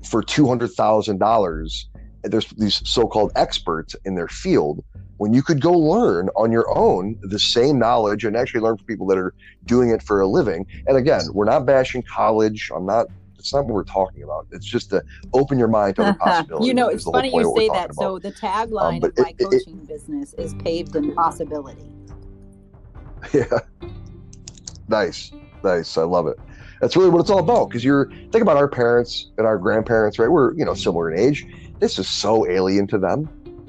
[0.05, 1.89] for two hundred thousand dollars.
[2.23, 4.85] There's these so-called experts in their field
[5.19, 8.87] when you could go learn on your own the same knowledge and actually learn from
[8.87, 9.35] people that are
[9.67, 10.67] doing it for a living.
[10.87, 12.71] And again, we're not bashing college.
[12.75, 13.07] I'm not.
[13.39, 14.47] It's not what we're talking about.
[14.51, 15.03] It's just to
[15.33, 16.67] open your mind to other possibilities.
[16.69, 17.91] you know, it's funny you say that.
[17.91, 17.95] About.
[17.95, 21.91] So the tagline um, of my it, coaching it, business is paved in possibility.
[23.35, 23.59] Yeah.
[24.89, 25.99] Nice, nice.
[25.99, 26.39] I love it.
[26.81, 27.69] That's really what it's all about.
[27.69, 30.31] Because you're think about our parents and our grandparents, right?
[30.31, 31.47] We're you know similar in age.
[31.79, 33.29] This is so alien to them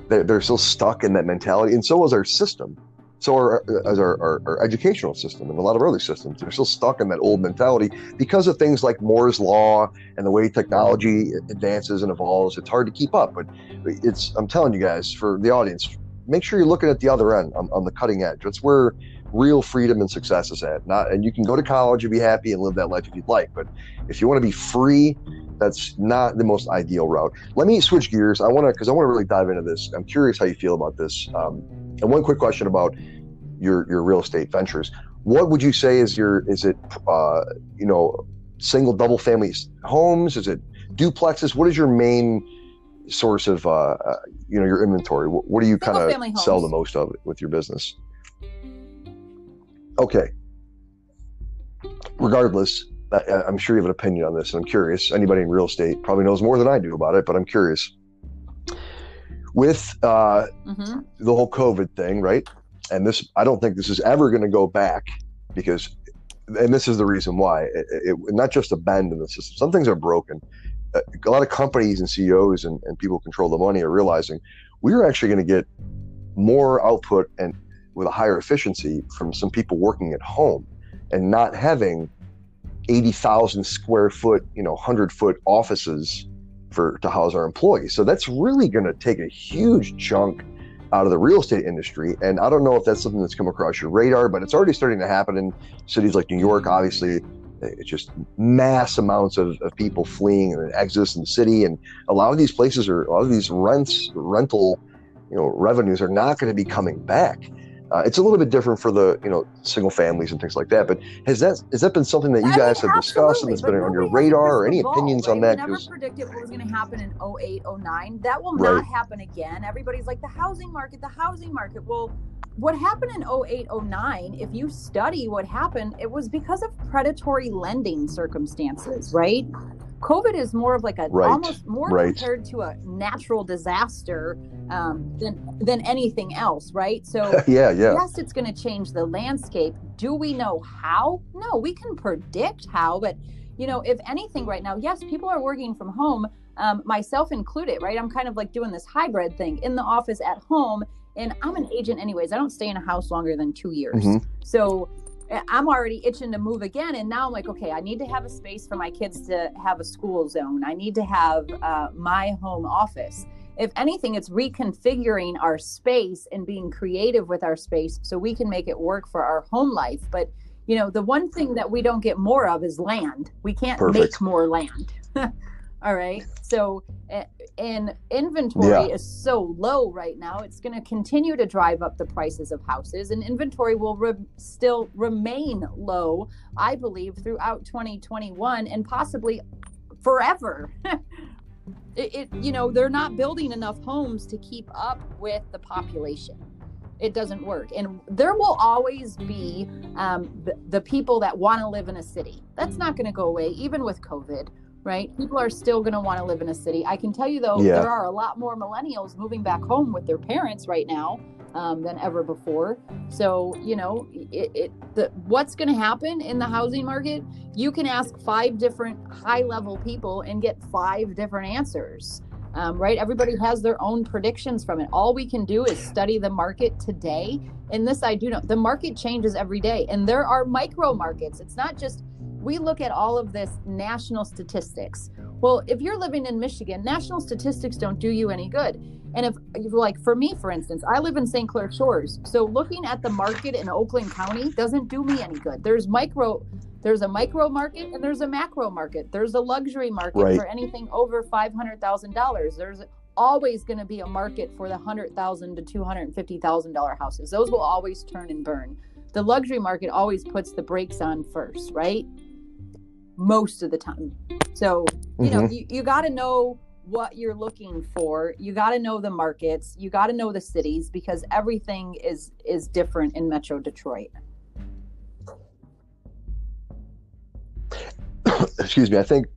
[0.09, 2.77] they're, they're still stuck in that mentality, and so is our system.
[3.19, 6.51] So are, as our, our, our, educational system and a lot of other systems, they're
[6.51, 10.47] still stuck in that old mentality because of things like Moore's law and the way
[10.47, 12.57] technology advances and evolves.
[12.57, 13.45] It's hard to keep up, but
[13.85, 15.97] it's I'm telling you guys for the audience,
[16.27, 18.39] make sure you're looking at the other end on, on the cutting edge.
[18.41, 18.95] That's where
[19.33, 20.85] real freedom and success is at.
[20.87, 23.15] Not and you can go to college and be happy and live that life if
[23.15, 23.67] you'd like, but
[24.07, 25.17] if you want to be free
[25.59, 27.33] that's not the most ideal route.
[27.55, 28.41] Let me switch gears.
[28.41, 29.91] I want to because I want to really dive into this.
[29.95, 31.29] I'm curious how you feel about this.
[31.35, 31.61] Um,
[32.01, 32.95] and one quick question about
[33.59, 34.91] your your real estate ventures.
[35.23, 36.77] What would you say is your is it
[37.07, 37.41] uh,
[37.75, 38.25] you know
[38.57, 39.53] single double family
[39.83, 40.37] homes?
[40.37, 40.61] Is it
[40.95, 41.55] duplexes?
[41.55, 42.45] What is your main
[43.09, 44.15] source of uh, uh
[44.47, 45.27] you know your inventory?
[45.27, 47.95] What, what do you kind of sell the most of with your business?
[49.99, 50.29] Okay.
[52.17, 55.11] Regardless, I, am sure you have an opinion on this, and I'm curious.
[55.11, 57.95] Anybody in real estate probably knows more than I do about it, but I'm curious.
[59.53, 60.99] With uh, mm-hmm.
[61.19, 62.47] the whole COVID thing, right?
[62.91, 65.07] And this, I don't think this is ever going to go back
[65.53, 65.95] because,
[66.47, 67.63] and this is the reason why.
[67.63, 69.57] It, it, not just a bend in the system.
[69.57, 70.39] Some things are broken.
[70.93, 73.91] Uh, a lot of companies and CEOs and, and people who control the money are
[73.91, 74.39] realizing
[74.81, 75.67] we're actually going to get
[76.35, 77.53] more output and
[77.99, 80.65] with a higher efficiency from some people working at home
[81.11, 82.09] and not having
[82.87, 86.25] 80,000 square foot, you know, 100 foot offices
[86.71, 87.93] for to house our employees.
[87.93, 90.45] So that's really going to take a huge chunk
[90.93, 92.15] out of the real estate industry.
[92.21, 94.71] And I don't know if that's something that's come across your radar, but it's already
[94.71, 95.53] starting to happen in
[95.85, 96.67] cities like New York.
[96.67, 97.19] Obviously,
[97.61, 101.65] it's just mass amounts of, of people fleeing and exodus in the city.
[101.65, 101.77] And
[102.07, 104.79] a lot of these places are, a lot of these rents, rental,
[105.29, 107.49] you know, revenues are not going to be coming back.
[107.91, 110.69] Uh, it's a little bit different for the you know single families and things like
[110.69, 110.87] that.
[110.87, 113.51] But has that has that been something that you I guys mean, have discussed and
[113.51, 115.33] that's been on your radar, or any opinions right?
[115.33, 115.57] on that?
[115.57, 118.19] We never predicted what was going to happen in 08, 09.
[118.21, 118.75] That will right.
[118.75, 119.63] not happen again.
[119.63, 121.83] Everybody's like the housing market, the housing market.
[121.83, 122.15] Well,
[122.57, 127.49] what happened in 08, 09, if you study what happened, it was because of predatory
[127.49, 129.45] lending circumstances, right?
[129.99, 131.29] COVID is more of like a right.
[131.29, 132.15] almost more right.
[132.15, 134.37] compared to a natural disaster
[134.69, 137.05] um, than than anything else, right?
[137.05, 137.93] So yeah, yeah.
[137.93, 139.75] Yes, it's going to change the landscape.
[139.97, 141.21] Do we know how?
[141.33, 143.17] No, we can predict how, but
[143.57, 146.25] you know, if anything, right now, yes, people are working from home,
[146.55, 147.99] um, myself included, right?
[147.99, 150.83] I'm kind of like doing this hybrid thing in the office at home.
[151.17, 152.31] And I'm an agent, anyways.
[152.31, 154.05] I don't stay in a house longer than two years.
[154.05, 154.25] Mm-hmm.
[154.45, 154.87] So
[155.47, 156.95] I'm already itching to move again.
[156.95, 159.51] And now I'm like, okay, I need to have a space for my kids to
[159.63, 160.63] have a school zone.
[160.63, 163.25] I need to have uh, my home office.
[163.57, 168.49] If anything, it's reconfiguring our space and being creative with our space so we can
[168.49, 170.01] make it work for our home life.
[170.09, 170.31] But,
[170.65, 173.31] you know, the one thing that we don't get more of is land.
[173.43, 173.99] We can't Perfect.
[173.99, 174.93] make more land.
[175.81, 176.25] All right.
[176.41, 176.83] So,
[177.57, 178.95] and inventory yeah.
[178.95, 182.61] is so low right now, it's going to continue to drive up the prices of
[182.67, 186.27] houses, and inventory will re- still remain low,
[186.57, 189.39] I believe, throughout 2021 and possibly
[190.01, 190.69] forever.
[191.95, 196.37] it, it, you know, they're not building enough homes to keep up with the population.
[196.99, 197.69] It doesn't work.
[197.73, 202.03] And there will always be um, the, the people that want to live in a
[202.03, 202.43] city.
[202.57, 204.49] That's not going to go away, even with COVID
[204.83, 205.15] right?
[205.17, 206.85] People are still going to want to live in a city.
[206.85, 207.79] I can tell you though, yeah.
[207.79, 211.19] there are a lot more millennials moving back home with their parents right now
[211.53, 212.77] um, than ever before.
[213.09, 217.23] So you know, it, it the what's going to happen in the housing market?
[217.55, 222.21] You can ask five different high level people and get five different answers.
[222.55, 222.97] Um, right?
[222.97, 224.89] Everybody has their own predictions from it.
[224.91, 227.39] All we can do is study the market today.
[227.71, 231.39] And this I do know the market changes every day, and there are micro markets.
[231.39, 232.03] It's not just
[232.41, 235.09] we look at all of this national statistics.
[235.41, 238.75] Well, if you're living in Michigan, national statistics don't do you any good.
[239.15, 239.35] And if,
[239.73, 241.49] like, for me, for instance, I live in St.
[241.49, 242.19] Clair Shores.
[242.25, 245.63] So looking at the market in Oakland County doesn't do me any good.
[245.63, 246.45] There's micro,
[246.81, 249.11] there's a micro market and there's a macro market.
[249.11, 250.35] There's a luxury market right.
[250.37, 252.57] for anything over $500,000.
[252.57, 252.81] There's
[253.17, 256.37] always going to be a market for the hundred thousand to two hundred and fifty
[256.37, 257.29] thousand dollar houses.
[257.29, 258.77] Those will always turn and burn.
[259.11, 262.05] The luxury market always puts the brakes on first, right?
[263.21, 264.15] Most of the time.
[264.53, 264.85] So
[265.19, 265.33] you mm-hmm.
[265.33, 268.33] know you, you got to know what you're looking for.
[268.37, 269.75] You got to know the markets.
[269.77, 274.07] You got to know the cities because everything is is different in metro detroit.
[278.59, 278.97] Excuse me.
[278.97, 279.27] I think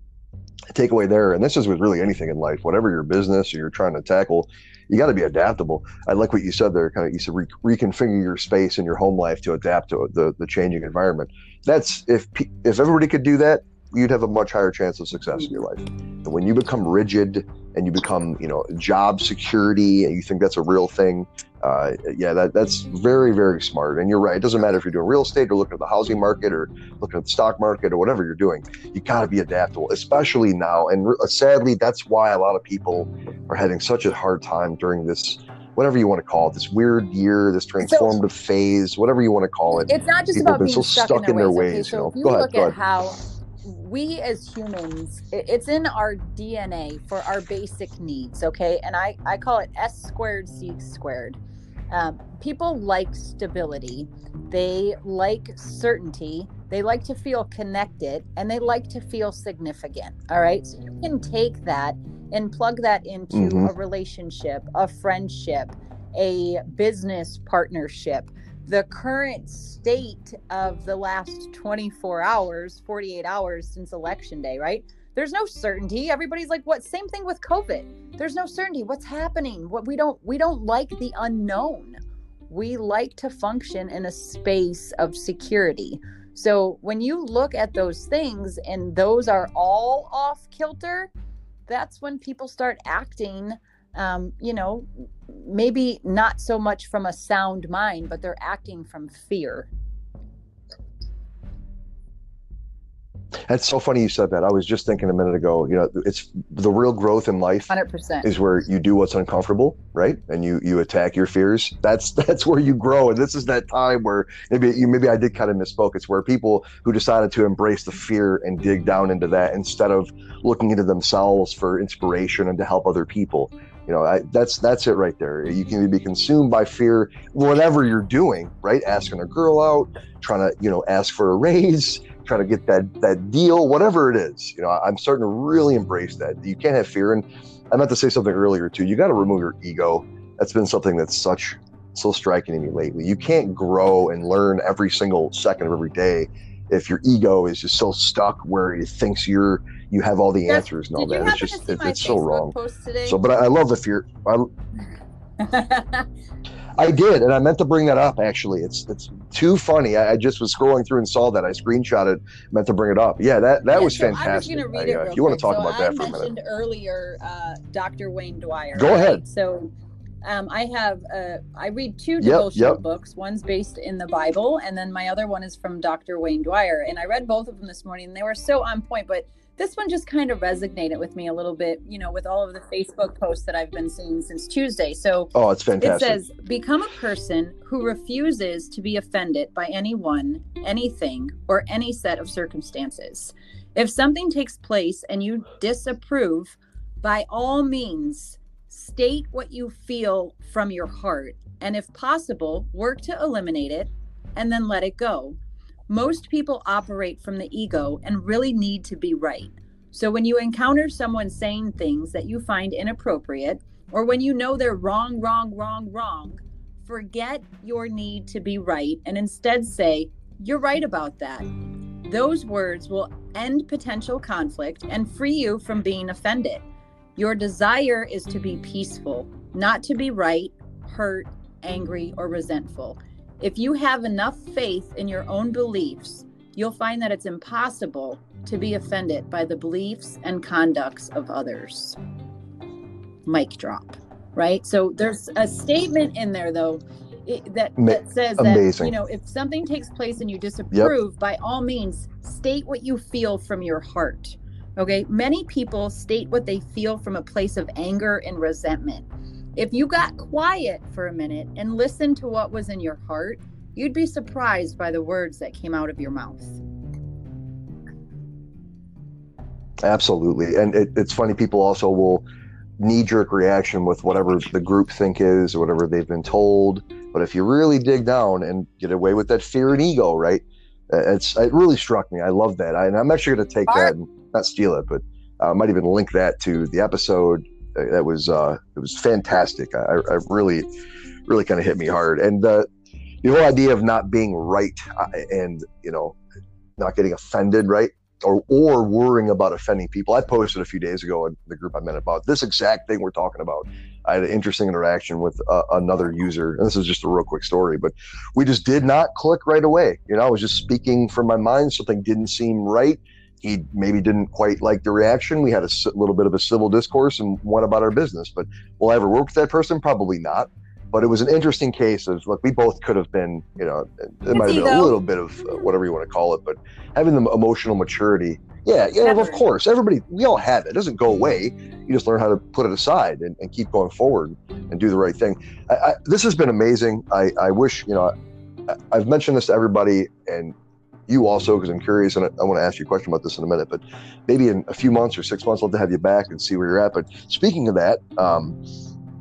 [0.75, 3.69] takeaway there and this is with really anything in life whatever your business or you're
[3.69, 4.49] trying to tackle
[4.89, 5.85] you got to be adaptable.
[6.07, 8.85] I like what you said there kind of you said re- reconfigure your space and
[8.85, 11.31] your home life to adapt to the, the changing environment.
[11.65, 12.29] That's if
[12.65, 13.63] if everybody could do that
[13.95, 15.79] you'd have a much higher chance of success in your life.
[15.79, 20.41] And when you become rigid and you become, you know, job security and you think
[20.41, 21.27] that's a real thing,
[21.63, 23.99] uh, yeah, that, that's very, very smart.
[23.99, 24.37] And you're right.
[24.37, 26.69] It doesn't matter if you're doing real estate or looking at the housing market or
[27.01, 28.65] looking at the stock market or whatever you're doing.
[28.93, 30.89] You got to be adaptable, especially now.
[30.89, 33.09] And uh, sadly, that's why a lot of people
[33.49, 35.39] are having such a hard time during this
[35.75, 39.33] whatever you want to call it, this weird year, this transformative so, phase, whatever you
[39.33, 39.91] want to call it.
[39.91, 41.73] It's not just People about being so stuck, stuck in their, ways.
[41.73, 42.09] Okay, so you know?
[42.09, 43.17] if you go look ahead, at how
[43.79, 48.81] we as humans it's in our dna for our basic needs okay?
[48.83, 51.37] And i i call it s squared c squared.
[51.91, 54.09] Um, people like stability.
[54.49, 56.49] They like certainty.
[56.71, 60.67] They like to feel connected and they like to feel significant all right?
[60.67, 61.95] So you can take that
[62.33, 63.67] and plug that into mm-hmm.
[63.67, 65.71] a relationship a friendship
[66.19, 68.31] a business partnership
[68.67, 74.85] the current state of the last 24 hours, 48 hours since election day, right?
[75.15, 76.11] There's no certainty.
[76.11, 76.83] Everybody's like, what?
[76.83, 78.17] Same thing with COVID.
[78.17, 78.83] There's no certainty.
[78.83, 79.69] What's happening?
[79.69, 81.97] What we don't we don't like the unknown.
[82.49, 86.01] We like to function in a space of security.
[86.35, 91.11] So when you look at those things and those are all off kilter,
[91.67, 93.53] that's when people start acting
[93.95, 94.87] um, you know,
[95.47, 99.69] maybe not so much from a sound mind, but they're acting from fear.
[103.49, 104.45] That's so funny you said that.
[104.45, 107.69] I was just thinking a minute ago, you know, it's the real growth in life
[107.69, 110.17] 100% is where you do what's uncomfortable, right?
[110.29, 111.75] And you you attack your fears.
[111.81, 113.11] That's that's where you grow.
[113.11, 115.93] And this is that time where maybe you maybe I did kind of misspoke.
[115.95, 119.91] It's where people who decided to embrace the fear and dig down into that instead
[119.91, 120.11] of
[120.43, 123.51] looking into themselves for inspiration and to help other people
[123.87, 125.45] you know I, that's that's it right there.
[125.49, 128.83] You can be consumed by fear whatever you're doing right?
[128.87, 129.89] Asking a girl out
[130.23, 134.11] trying to you know ask for a raise trying to get that that deal whatever
[134.11, 134.55] it is.
[134.57, 136.37] You know i'm starting to really embrace that.
[136.43, 137.13] You can't have fear.
[137.13, 137.25] And
[137.73, 138.85] i meant to say something earlier too.
[138.85, 140.07] You got to remove your ego.
[140.39, 141.57] That's been something that's such
[141.95, 143.05] so striking to me lately.
[143.05, 146.29] You can't grow and learn every single second of every day
[146.73, 150.49] if your ego is just so stuck where it thinks you're you have all the
[150.49, 151.29] answers and all that.
[151.29, 152.53] It's just it, it's so wrong.
[153.07, 154.07] So, but I, I, love the fear.
[154.27, 156.07] I,
[156.79, 158.19] I did, and I meant to bring that up.
[158.19, 159.97] Actually, it's it's too funny.
[159.97, 161.45] I, I, just was scrolling through and saw that.
[161.45, 162.21] I screenshotted,
[162.53, 163.21] meant to bring it up.
[163.21, 164.59] Yeah, that that yeah, was so fantastic.
[164.59, 166.43] I, uh, if you want to talk so about that for a minute.
[166.47, 168.11] Earlier uh, Dr.
[168.11, 168.77] Wayne Dyer.
[168.79, 168.99] Go right?
[168.99, 169.29] ahead.
[169.29, 169.71] So.
[170.25, 172.83] Um, I have uh, I read two devotional yep, yep.
[172.83, 173.15] books.
[173.17, 176.19] One's based in the Bible, and then my other one is from Dr.
[176.19, 176.87] Wayne Dyer.
[176.89, 179.07] And I read both of them this morning, and they were so on point.
[179.07, 182.27] But this one just kind of resonated with me a little bit, you know, with
[182.27, 184.95] all of the Facebook posts that I've been seeing since Tuesday.
[184.95, 186.09] So, oh, it's fantastic.
[186.09, 191.93] It says, Become a person who refuses to be offended by anyone, anything, or any
[191.93, 193.35] set of circumstances.
[193.75, 196.57] If something takes place and you disapprove,
[197.01, 198.39] by all means,
[198.73, 201.37] state what you feel from your heart.
[201.61, 203.89] And if possible, work to eliminate it
[204.37, 205.37] and then let it go.
[205.89, 209.51] Most people operate from the ego and really need to be right.
[209.91, 214.57] So when you encounter someone saying things that you find inappropriate, or when you know
[214.57, 216.41] they're wrong, wrong, wrong, wrong,
[216.87, 220.09] forget your need to be right and instead say,
[220.43, 221.45] You're right about that.
[222.11, 226.63] Those words will end potential conflict and free you from being offended.
[227.17, 230.51] Your desire is to be peaceful, not to be right,
[230.89, 231.27] hurt,
[231.63, 232.99] angry, or resentful.
[233.41, 238.57] If you have enough faith in your own beliefs, you'll find that it's impossible to
[238.57, 241.97] be offended by the beliefs and conducts of others.
[243.27, 243.97] Mic drop,
[244.35, 244.65] right?
[244.67, 246.81] So there's a statement in there, though,
[247.27, 248.85] it, that, that says Amazing.
[248.85, 251.21] that, you know, if something takes place and you disapprove, yep.
[251.21, 254.37] by all means, state what you feel from your heart.
[254.79, 255.05] Okay.
[255.09, 259.07] Many people state what they feel from a place of anger and resentment.
[259.55, 263.39] If you got quiet for a minute and listened to what was in your heart,
[263.75, 266.43] you'd be surprised by the words that came out of your mouth.
[269.83, 270.55] Absolutely.
[270.57, 272.25] And it, it's funny, people also will
[272.79, 276.83] knee jerk reaction with whatever the group think is or whatever they've been told.
[277.13, 280.43] But if you really dig down and get away with that fear and ego, right?
[280.91, 282.21] It's it really struck me.
[282.21, 284.87] I love that, I, and I'm actually going to take that and not steal it,
[284.89, 285.03] but
[285.41, 287.47] uh, I might even link that to the episode.
[287.77, 289.75] Uh, that was uh, it was fantastic.
[289.75, 290.63] I, I really,
[291.27, 292.65] really kind of hit me hard, and uh,
[293.23, 296.17] the whole idea of not being right uh, and you know
[296.79, 297.91] not getting offended, right?
[298.25, 300.15] or or worrying about offending people.
[300.15, 303.01] I posted a few days ago in the group I'm in about this exact thing
[303.01, 303.67] we're talking about.
[304.05, 307.25] I had an interesting interaction with uh, another user, and this is just a real
[307.25, 307.93] quick story, but
[308.35, 309.99] we just did not click right away.
[310.09, 311.73] You know, I was just speaking from my mind.
[311.73, 312.99] Something didn't seem right.
[313.43, 315.43] He maybe didn't quite like the reaction.
[315.43, 318.33] We had a little bit of a civil discourse and went about our business.
[318.35, 318.47] But
[318.79, 319.81] will I ever work with that person?
[319.81, 320.49] Probably not
[320.93, 323.89] but it was an interesting case of look, we both could have been, you know,
[323.99, 326.45] it might have been a little bit of uh, whatever you want to call it,
[326.45, 326.57] but
[326.95, 328.39] having the emotional maturity.
[328.67, 329.67] Yeah, yeah, of course.
[329.67, 330.71] Everybody, we all have it.
[330.71, 331.51] It doesn't go away.
[331.87, 334.91] You just learn how to put it aside and, and keep going forward and do
[334.91, 335.43] the right thing.
[335.71, 337.03] I, I, this has been amazing.
[337.11, 338.15] I, I wish, you know,
[338.93, 340.55] I, have mentioned this to everybody and
[341.13, 343.23] you also, because I'm curious and I, I want to ask you a question about
[343.23, 343.81] this in a minute, but
[344.27, 346.41] maybe in a few months or six months, I'll have to have you back and
[346.41, 346.93] see where you're at.
[346.95, 348.61] But speaking of that, um,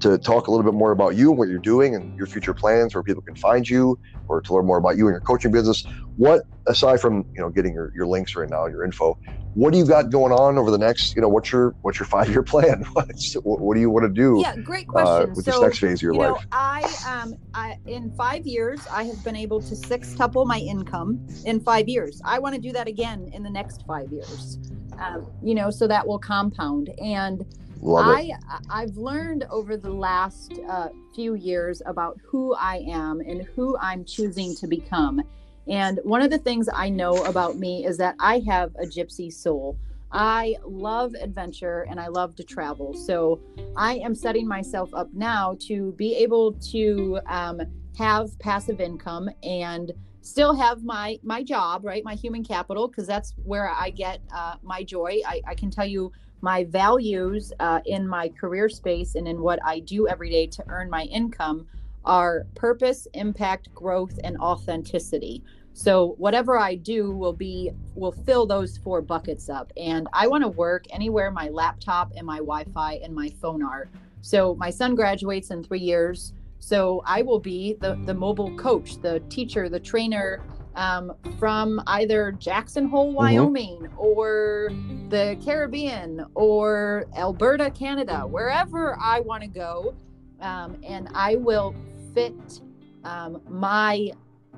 [0.01, 2.53] to talk a little bit more about you and what you're doing and your future
[2.53, 5.51] plans, where people can find you, or to learn more about you and your coaching
[5.51, 5.85] business.
[6.17, 9.17] What, aside from you know getting your, your links right now, your info,
[9.53, 11.15] what do you got going on over the next?
[11.15, 12.83] You know, what's your what's your five year plan?
[12.93, 14.39] What's, what, what, do you want to do?
[14.41, 15.31] Yeah, great question.
[15.31, 18.11] Uh, with so, this next phase of your you life, know, I um, I in
[18.11, 22.21] five years, I have been able to sextuple my income in five years.
[22.23, 24.57] I want to do that again in the next five years.
[24.99, 27.45] Um, you know, so that will compound and
[27.81, 28.31] Love I.
[28.69, 34.05] I've learned over the last uh, few years about who I am and who I'm
[34.05, 35.21] choosing to become.
[35.67, 39.33] And one of the things I know about me is that I have a gypsy
[39.33, 39.77] soul.
[40.11, 42.93] I love adventure and I love to travel.
[42.93, 43.39] So
[43.75, 47.61] I am setting myself up now to be able to um,
[47.97, 52.03] have passive income and still have my my job, right?
[52.03, 55.21] My human capital, because that's where I get uh, my joy.
[55.25, 56.11] I, I can tell you
[56.41, 60.63] my values uh, in my career space and in what I do every day to
[60.67, 61.67] earn my income
[62.03, 65.43] are purpose, impact, growth, and authenticity.
[65.73, 69.71] So whatever I do will be will fill those four buckets up.
[69.77, 73.89] And I want to work anywhere my laptop and my Wi-Fi and my phone are.
[74.21, 76.33] So my son graduates in three years.
[76.59, 80.41] So I will be the the mobile coach, the teacher, the trainer,
[80.75, 83.17] um, from either Jackson Hole, mm-hmm.
[83.17, 83.99] Wyoming, mm-hmm.
[83.99, 84.69] or
[85.09, 89.95] the Caribbean, or Alberta, Canada, wherever I want to go.
[90.39, 91.75] Um, and I will
[92.13, 92.61] fit
[93.03, 94.11] um, my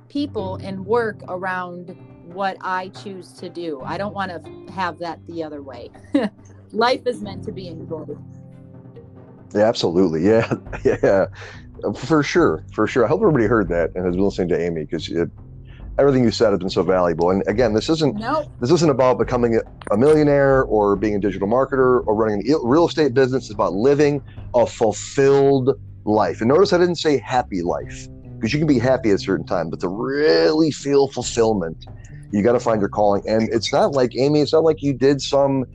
[0.08, 3.82] people and work around what I choose to do.
[3.82, 5.90] I don't want to have that the other way.
[6.72, 8.18] Life is meant to be enjoyed.
[9.54, 10.26] Yeah, absolutely.
[10.26, 10.54] Yeah,
[10.84, 11.26] yeah,
[11.96, 13.06] for sure, for sure.
[13.06, 15.30] I hope everybody heard that and has been listening to Amy because it
[16.00, 17.30] everything you said has been so valuable.
[17.30, 18.20] And again, this isn't
[18.60, 22.88] this isn't about becoming a millionaire or being a digital marketer or running a real
[22.88, 23.46] estate business.
[23.46, 24.22] It's about living
[24.56, 26.42] a fulfilled life.
[26.42, 29.46] And notice I didn't say happy life because you can be happy at a certain
[29.46, 31.86] time, but to really feel fulfillment,
[32.32, 33.24] you got to find your calling.
[33.28, 34.42] And it's not like Amy.
[34.42, 35.66] It's not like you did some.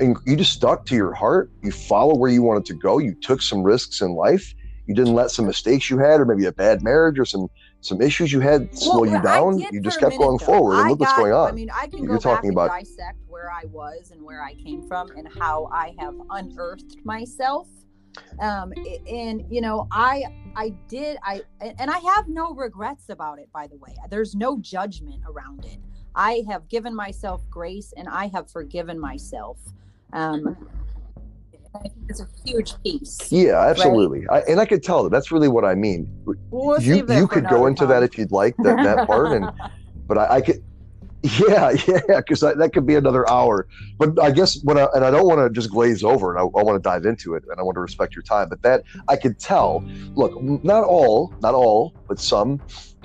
[0.00, 1.50] You just stuck to your heart.
[1.62, 2.98] You follow where you wanted to go.
[2.98, 4.54] You took some risks in life.
[4.86, 7.48] You didn't let some mistakes you had, or maybe a bad marriage, or some
[7.80, 9.58] some issues you had slow well, you down.
[9.58, 10.44] You just kept going though.
[10.44, 11.48] forward, and I look got, what's going on.
[11.48, 14.22] I mean, I can You're go talking back and about dissect where I was and
[14.22, 17.68] where I came from, and how I have unearthed myself.
[18.40, 18.72] Um,
[19.08, 20.24] and you know, I
[20.56, 23.48] I did I and I have no regrets about it.
[23.52, 25.78] By the way, there's no judgment around it.
[26.14, 29.58] I have given myself grace, and I have forgiven myself.
[30.12, 30.56] Um,
[31.74, 33.30] I think it's a huge piece.
[33.30, 34.26] Yeah, absolutely.
[34.26, 34.42] Right?
[34.46, 36.08] I, and I could tell that that's really what I mean.
[36.50, 37.88] We'll you you could go into time.
[37.88, 39.50] that if you'd like that, that part, and
[40.06, 40.62] but I, I could
[41.22, 43.66] yeah, yeah, because that could be another hour.
[43.98, 46.42] But I guess when I, and I don't want to just glaze over, and I,
[46.42, 48.48] I want to dive into it, and I want to respect your time.
[48.48, 49.84] But that I could tell.
[50.14, 52.60] Look, not all, not all, but some.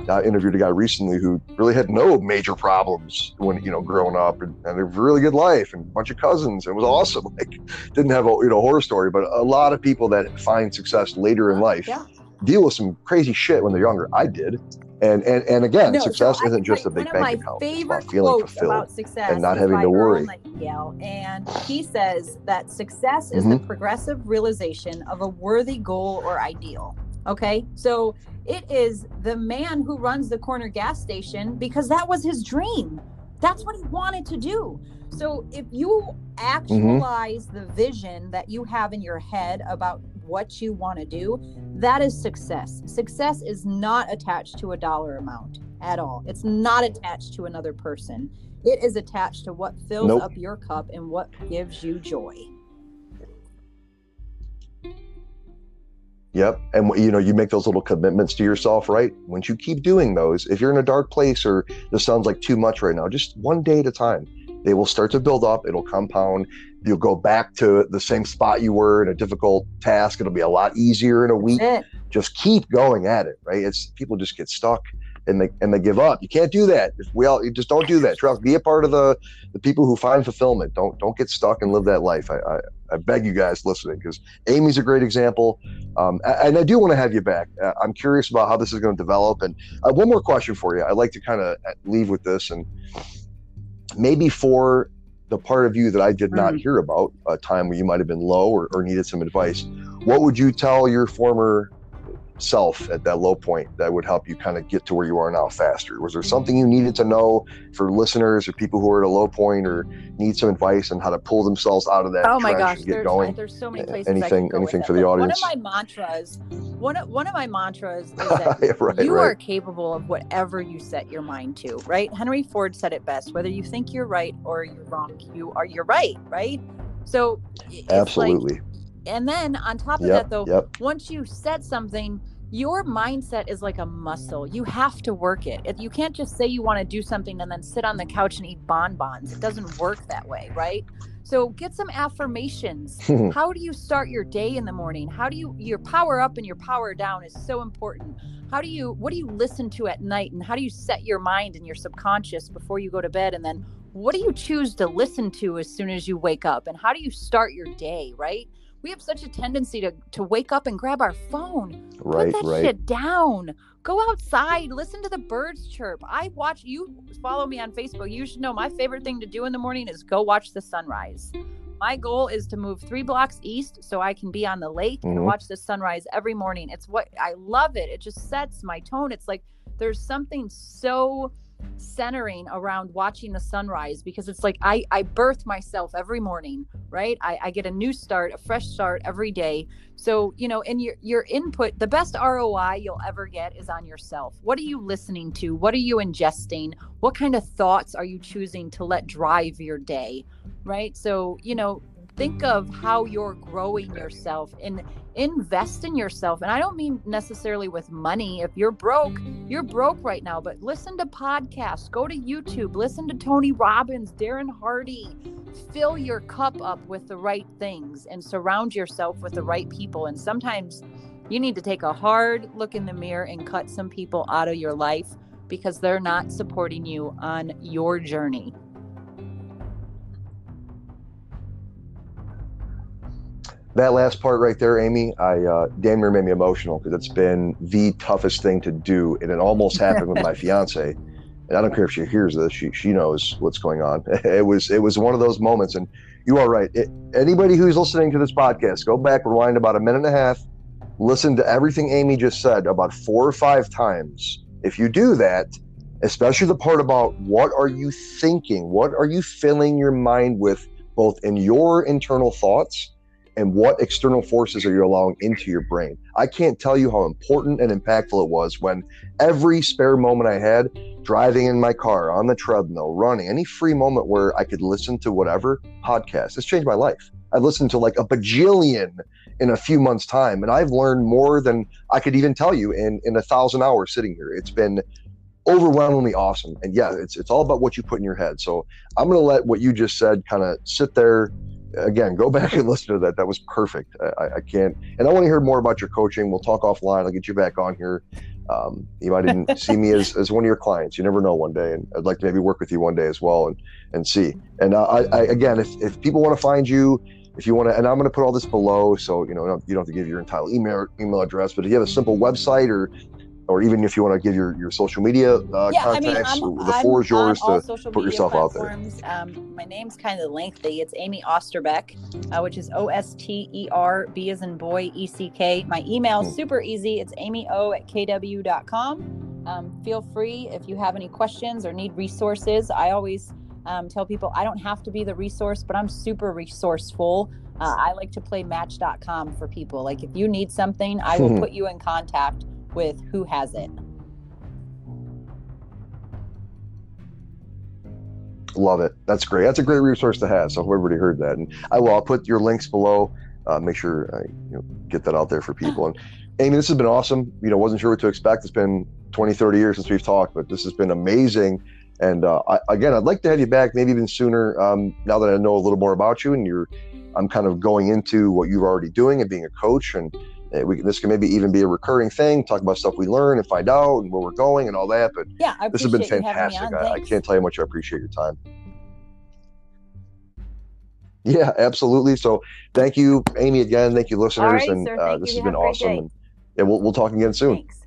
[0.09, 4.15] I interviewed a guy recently who really had no major problems when you know growing
[4.15, 6.67] up, and, and a really good life, and a bunch of cousins.
[6.67, 7.25] It was awesome.
[7.37, 7.59] Like,
[7.93, 11.17] didn't have a you know horror story, but a lot of people that find success
[11.17, 11.87] later in life.
[11.87, 12.05] Yeah
[12.43, 14.09] deal with some crazy shit when they're younger.
[14.13, 14.59] I did,
[15.01, 17.61] and and, and again, no, success so isn't just a big bank account.
[17.61, 20.23] It's about feeling fulfilled and not having to worry.
[20.23, 23.51] Nightingale, and he says that success is mm-hmm.
[23.51, 26.95] the progressive realization of a worthy goal or ideal.
[27.26, 28.15] Okay, so
[28.45, 32.99] it is the man who runs the corner gas station because that was his dream.
[33.39, 34.80] That's what he wanted to do.
[35.17, 37.57] So if you actualize mm-hmm.
[37.57, 41.39] the vision that you have in your head about what you want to do,
[41.76, 42.82] that is success.
[42.86, 46.24] Success is not attached to a dollar amount at all.
[46.26, 48.30] It's not attached to another person.
[48.63, 50.24] It is attached to what fills nope.
[50.24, 52.34] up your cup and what gives you joy.
[56.34, 56.59] Yep.
[56.73, 59.13] And you know, you make those little commitments to yourself, right?
[59.27, 62.41] Once you keep doing those, if you're in a dark place or this sounds like
[62.41, 64.27] too much right now, just one day at a time,
[64.65, 65.67] they will start to build up.
[65.67, 66.47] It'll compound.
[66.86, 70.19] You'll go back to the same spot you were in a difficult task.
[70.19, 71.61] It'll be a lot easier in a week.
[72.09, 73.63] Just keep going at it, right?
[73.63, 74.84] It's people just get stuck
[75.27, 76.19] and they and they give up.
[76.21, 76.93] You can't do that.
[77.13, 78.17] We all you just don't do that.
[78.17, 78.41] Trust.
[78.41, 79.17] Be a part of the
[79.53, 80.73] the people who find fulfillment.
[80.73, 82.29] Don't don't get stuck and live that life.
[82.29, 82.59] I I,
[82.93, 85.59] I beg you guys listening because Amy's a great example,
[85.97, 87.49] um, and I do want to have you back.
[87.61, 89.41] Uh, I'm curious about how this is going to develop.
[89.41, 90.83] And uh, one more question for you.
[90.83, 92.65] I'd like to kind of uh, leave with this and
[93.97, 94.89] maybe for
[95.29, 96.59] the part of you that I did not mm.
[96.59, 99.65] hear about, a time where you might have been low or, or needed some advice.
[100.03, 101.71] What would you tell your former
[102.43, 105.17] self at that low point that would help you kind of get to where you
[105.17, 106.01] are now faster?
[106.01, 109.09] Was there something you needed to know for listeners or people who are at a
[109.09, 109.85] low point or
[110.17, 112.25] need some advice on how to pull themselves out of that?
[112.27, 113.33] Oh my gosh, there's, going?
[113.33, 114.07] there's so many places.
[114.07, 115.41] Anything, anything for the audience?
[115.41, 119.23] One of my mantras, one of, one of my mantras is that right, you right.
[119.23, 121.77] are capable of whatever you set your mind to.
[121.85, 122.13] Right?
[122.13, 125.65] Henry Ford said it best: whether you think you're right or you're wrong, you are
[125.65, 126.15] you're right.
[126.27, 126.61] Right?
[127.05, 127.41] So
[127.89, 128.55] absolutely.
[128.55, 128.63] Like,
[129.05, 130.79] and then on top of yep, that though yep.
[130.79, 132.21] once you set something
[132.53, 134.47] your mindset is like a muscle.
[134.47, 135.61] You have to work it.
[135.79, 138.37] You can't just say you want to do something and then sit on the couch
[138.37, 139.33] and eat bonbons.
[139.33, 140.85] It doesn't work that way right?
[141.23, 143.01] So get some affirmations.
[143.33, 145.09] How do you start your day in the morning?
[145.09, 148.15] How do you your power up and your power down is so important.
[148.51, 151.03] How do you what do you listen to at night and how do you set
[151.03, 153.33] your mind and your subconscious before you go to bed?
[153.33, 156.67] And then what do you choose to listen to as soon as you wake up?
[156.67, 158.47] And how do you start your day right
[158.84, 161.89] we have such a tendency to to wake up and grab our phone.
[161.99, 162.65] Right, Put that right.
[162.65, 163.53] shit down.
[163.81, 166.01] Go outside, listen to the birds chirp.
[166.07, 168.11] I watch you follow me on Facebook.
[168.11, 170.61] You should know my favorite thing to do in the morning is go watch the
[170.61, 171.31] sunrise.
[171.79, 175.01] My goal is to move three blocks east so I can be on the lake
[175.01, 175.17] mm-hmm.
[175.17, 176.69] and watch the sunrise every morning.
[176.69, 177.89] It's what I love it.
[177.89, 179.11] It just sets my tone.
[179.11, 179.43] It's like
[179.79, 181.31] there's something so
[181.78, 187.18] centering around watching the sunrise because it's like I, I birth myself every morning, right?
[187.22, 189.68] I, I get a new start, a fresh start every day.
[189.95, 193.86] So, you know, and your your input, the best ROI you'll ever get is on
[193.86, 194.36] yourself.
[194.41, 195.55] What are you listening to?
[195.55, 196.74] What are you ingesting?
[196.99, 200.26] What kind of thoughts are you choosing to let drive your day?
[200.64, 200.95] Right.
[200.95, 201.82] So, you know,
[202.16, 204.84] think of how you're growing yourself and
[205.16, 206.41] invest in yourself.
[206.41, 208.41] And i don't mean necessarily with money.
[208.41, 211.89] If you're broke you're broke right now but listen to podcasts.
[211.89, 212.76] Go to youtube.
[212.76, 215.16] Listen to tony robbins darren hardy.
[215.72, 220.07] Fill your cup up with the right things and surround yourself with the right people.
[220.07, 220.84] And sometimes
[221.30, 224.47] you need to take a hard look in the mirror and cut some people out
[224.47, 225.07] of your life
[225.47, 228.53] because they're not supporting you on your journey
[233.76, 237.09] that last part right there, Amy, I uh, damn near made me emotional because it's
[237.09, 240.95] been the toughest thing to do, and it almost happened with my fiance.
[241.49, 244.03] And I don't care if she hears this; she she knows what's going on.
[244.24, 245.88] It was it was one of those moments, and
[246.26, 246.69] you are right.
[246.74, 250.11] It, anybody who's listening to this podcast, go back, rewind about a minute and a
[250.11, 250.39] half,
[250.99, 254.39] listen to everything Amy just said about four or five times.
[254.61, 255.47] If you do that,
[256.03, 260.65] especially the part about what are you thinking, what are you filling your mind with,
[260.95, 262.93] both in your internal thoughts
[263.36, 265.97] and what external forces are you allowing into your brain.
[266.15, 268.84] I can't tell you how important and impactful it was when
[269.19, 270.69] every spare moment I had
[271.03, 274.97] driving in my car, on the treadmill, running, any free moment where I could listen
[274.99, 276.38] to whatever podcast.
[276.38, 277.11] It's changed my life.
[277.34, 278.97] I've listened to like a bajillion
[279.39, 282.71] in a few months' time, and I've learned more than I could even tell you
[282.71, 284.31] in in a thousand hours sitting here.
[284.31, 284.81] It's been
[285.47, 286.55] overwhelmingly awesome.
[286.61, 288.39] And yeah, it's it's all about what you put in your head.
[288.39, 288.65] So
[288.97, 291.31] I'm gonna let what you just said kind of sit there
[291.78, 293.17] again, go back and listen to that.
[293.17, 293.95] That was perfect.
[294.17, 296.30] I, I can't, and I want to hear more about your coaching.
[296.32, 297.05] We'll talk offline.
[297.05, 298.03] I'll get you back on here.
[298.49, 300.97] Um, you might even see me as, as one of your clients.
[300.97, 303.07] You never know one day, and I'd like to maybe work with you one day
[303.07, 303.61] as well and
[303.93, 304.34] and see.
[304.59, 307.01] And uh, I, I, again, if, if people want to find you,
[307.38, 309.43] if you want to, and I'm going to put all this below, so you know
[309.67, 311.91] you don't have to give your entire email email address, but if you have a
[311.91, 312.91] simple website or
[313.47, 316.35] or even if you want to give your, your social media uh, yeah, contacts, I
[316.35, 318.71] mean, the floor is yours to put yourself out there.
[319.03, 320.81] Um, my name's kind of lengthy.
[320.81, 321.95] It's Amy Osterbeck,
[322.31, 325.65] uh, which is O S T E R B as in boy E C K.
[325.67, 326.35] My email is hmm.
[326.35, 326.99] super easy.
[326.99, 329.43] It's amy o at kw.com.
[329.45, 332.71] um, feel free if you have any questions or need resources.
[332.71, 333.33] I always
[333.65, 337.29] um, tell people I don't have to be the resource, but I'm super resourceful.
[337.59, 339.83] Uh, I like to play match.com for people.
[339.83, 342.45] Like if you need something, I will put you in contact
[342.76, 343.69] with who has it.
[348.55, 348.93] Love it.
[349.07, 349.45] That's great.
[349.45, 350.51] That's a great resource to have.
[350.51, 351.93] So everybody heard that, and I will.
[351.93, 353.11] I'll put your links below.
[353.47, 355.88] Uh, make sure I you know, get that out there for people.
[355.88, 355.97] And
[356.39, 357.32] Amy, this has been awesome.
[357.41, 358.43] You know, wasn't sure what to expect.
[358.43, 361.61] It's been 20, 30 years since we've talked, but this has been amazing.
[361.99, 364.59] And uh, I, again, I'd like to have you back, maybe even sooner.
[364.59, 366.67] Um, now that I know a little more about you, and you're,
[367.15, 370.19] I'm kind of going into what you're already doing and being a coach, and uh,
[370.61, 372.45] we, this can maybe even be a recurring thing.
[372.45, 375.11] Talk about stuff we learn and find out, and where we're going, and all that.
[375.15, 376.73] But yeah, this has been fantastic.
[376.73, 378.37] I, I can't tell you how much I appreciate your time.
[381.23, 382.17] Yeah, absolutely.
[382.17, 382.43] So
[382.73, 383.93] thank you, Amy, again.
[383.95, 384.51] Thank you, listeners.
[384.51, 385.91] Right, and uh, this has been awesome.
[385.91, 386.11] And,
[386.57, 387.55] yeah, we'll, we'll talk again soon.
[387.55, 387.82] Thanks.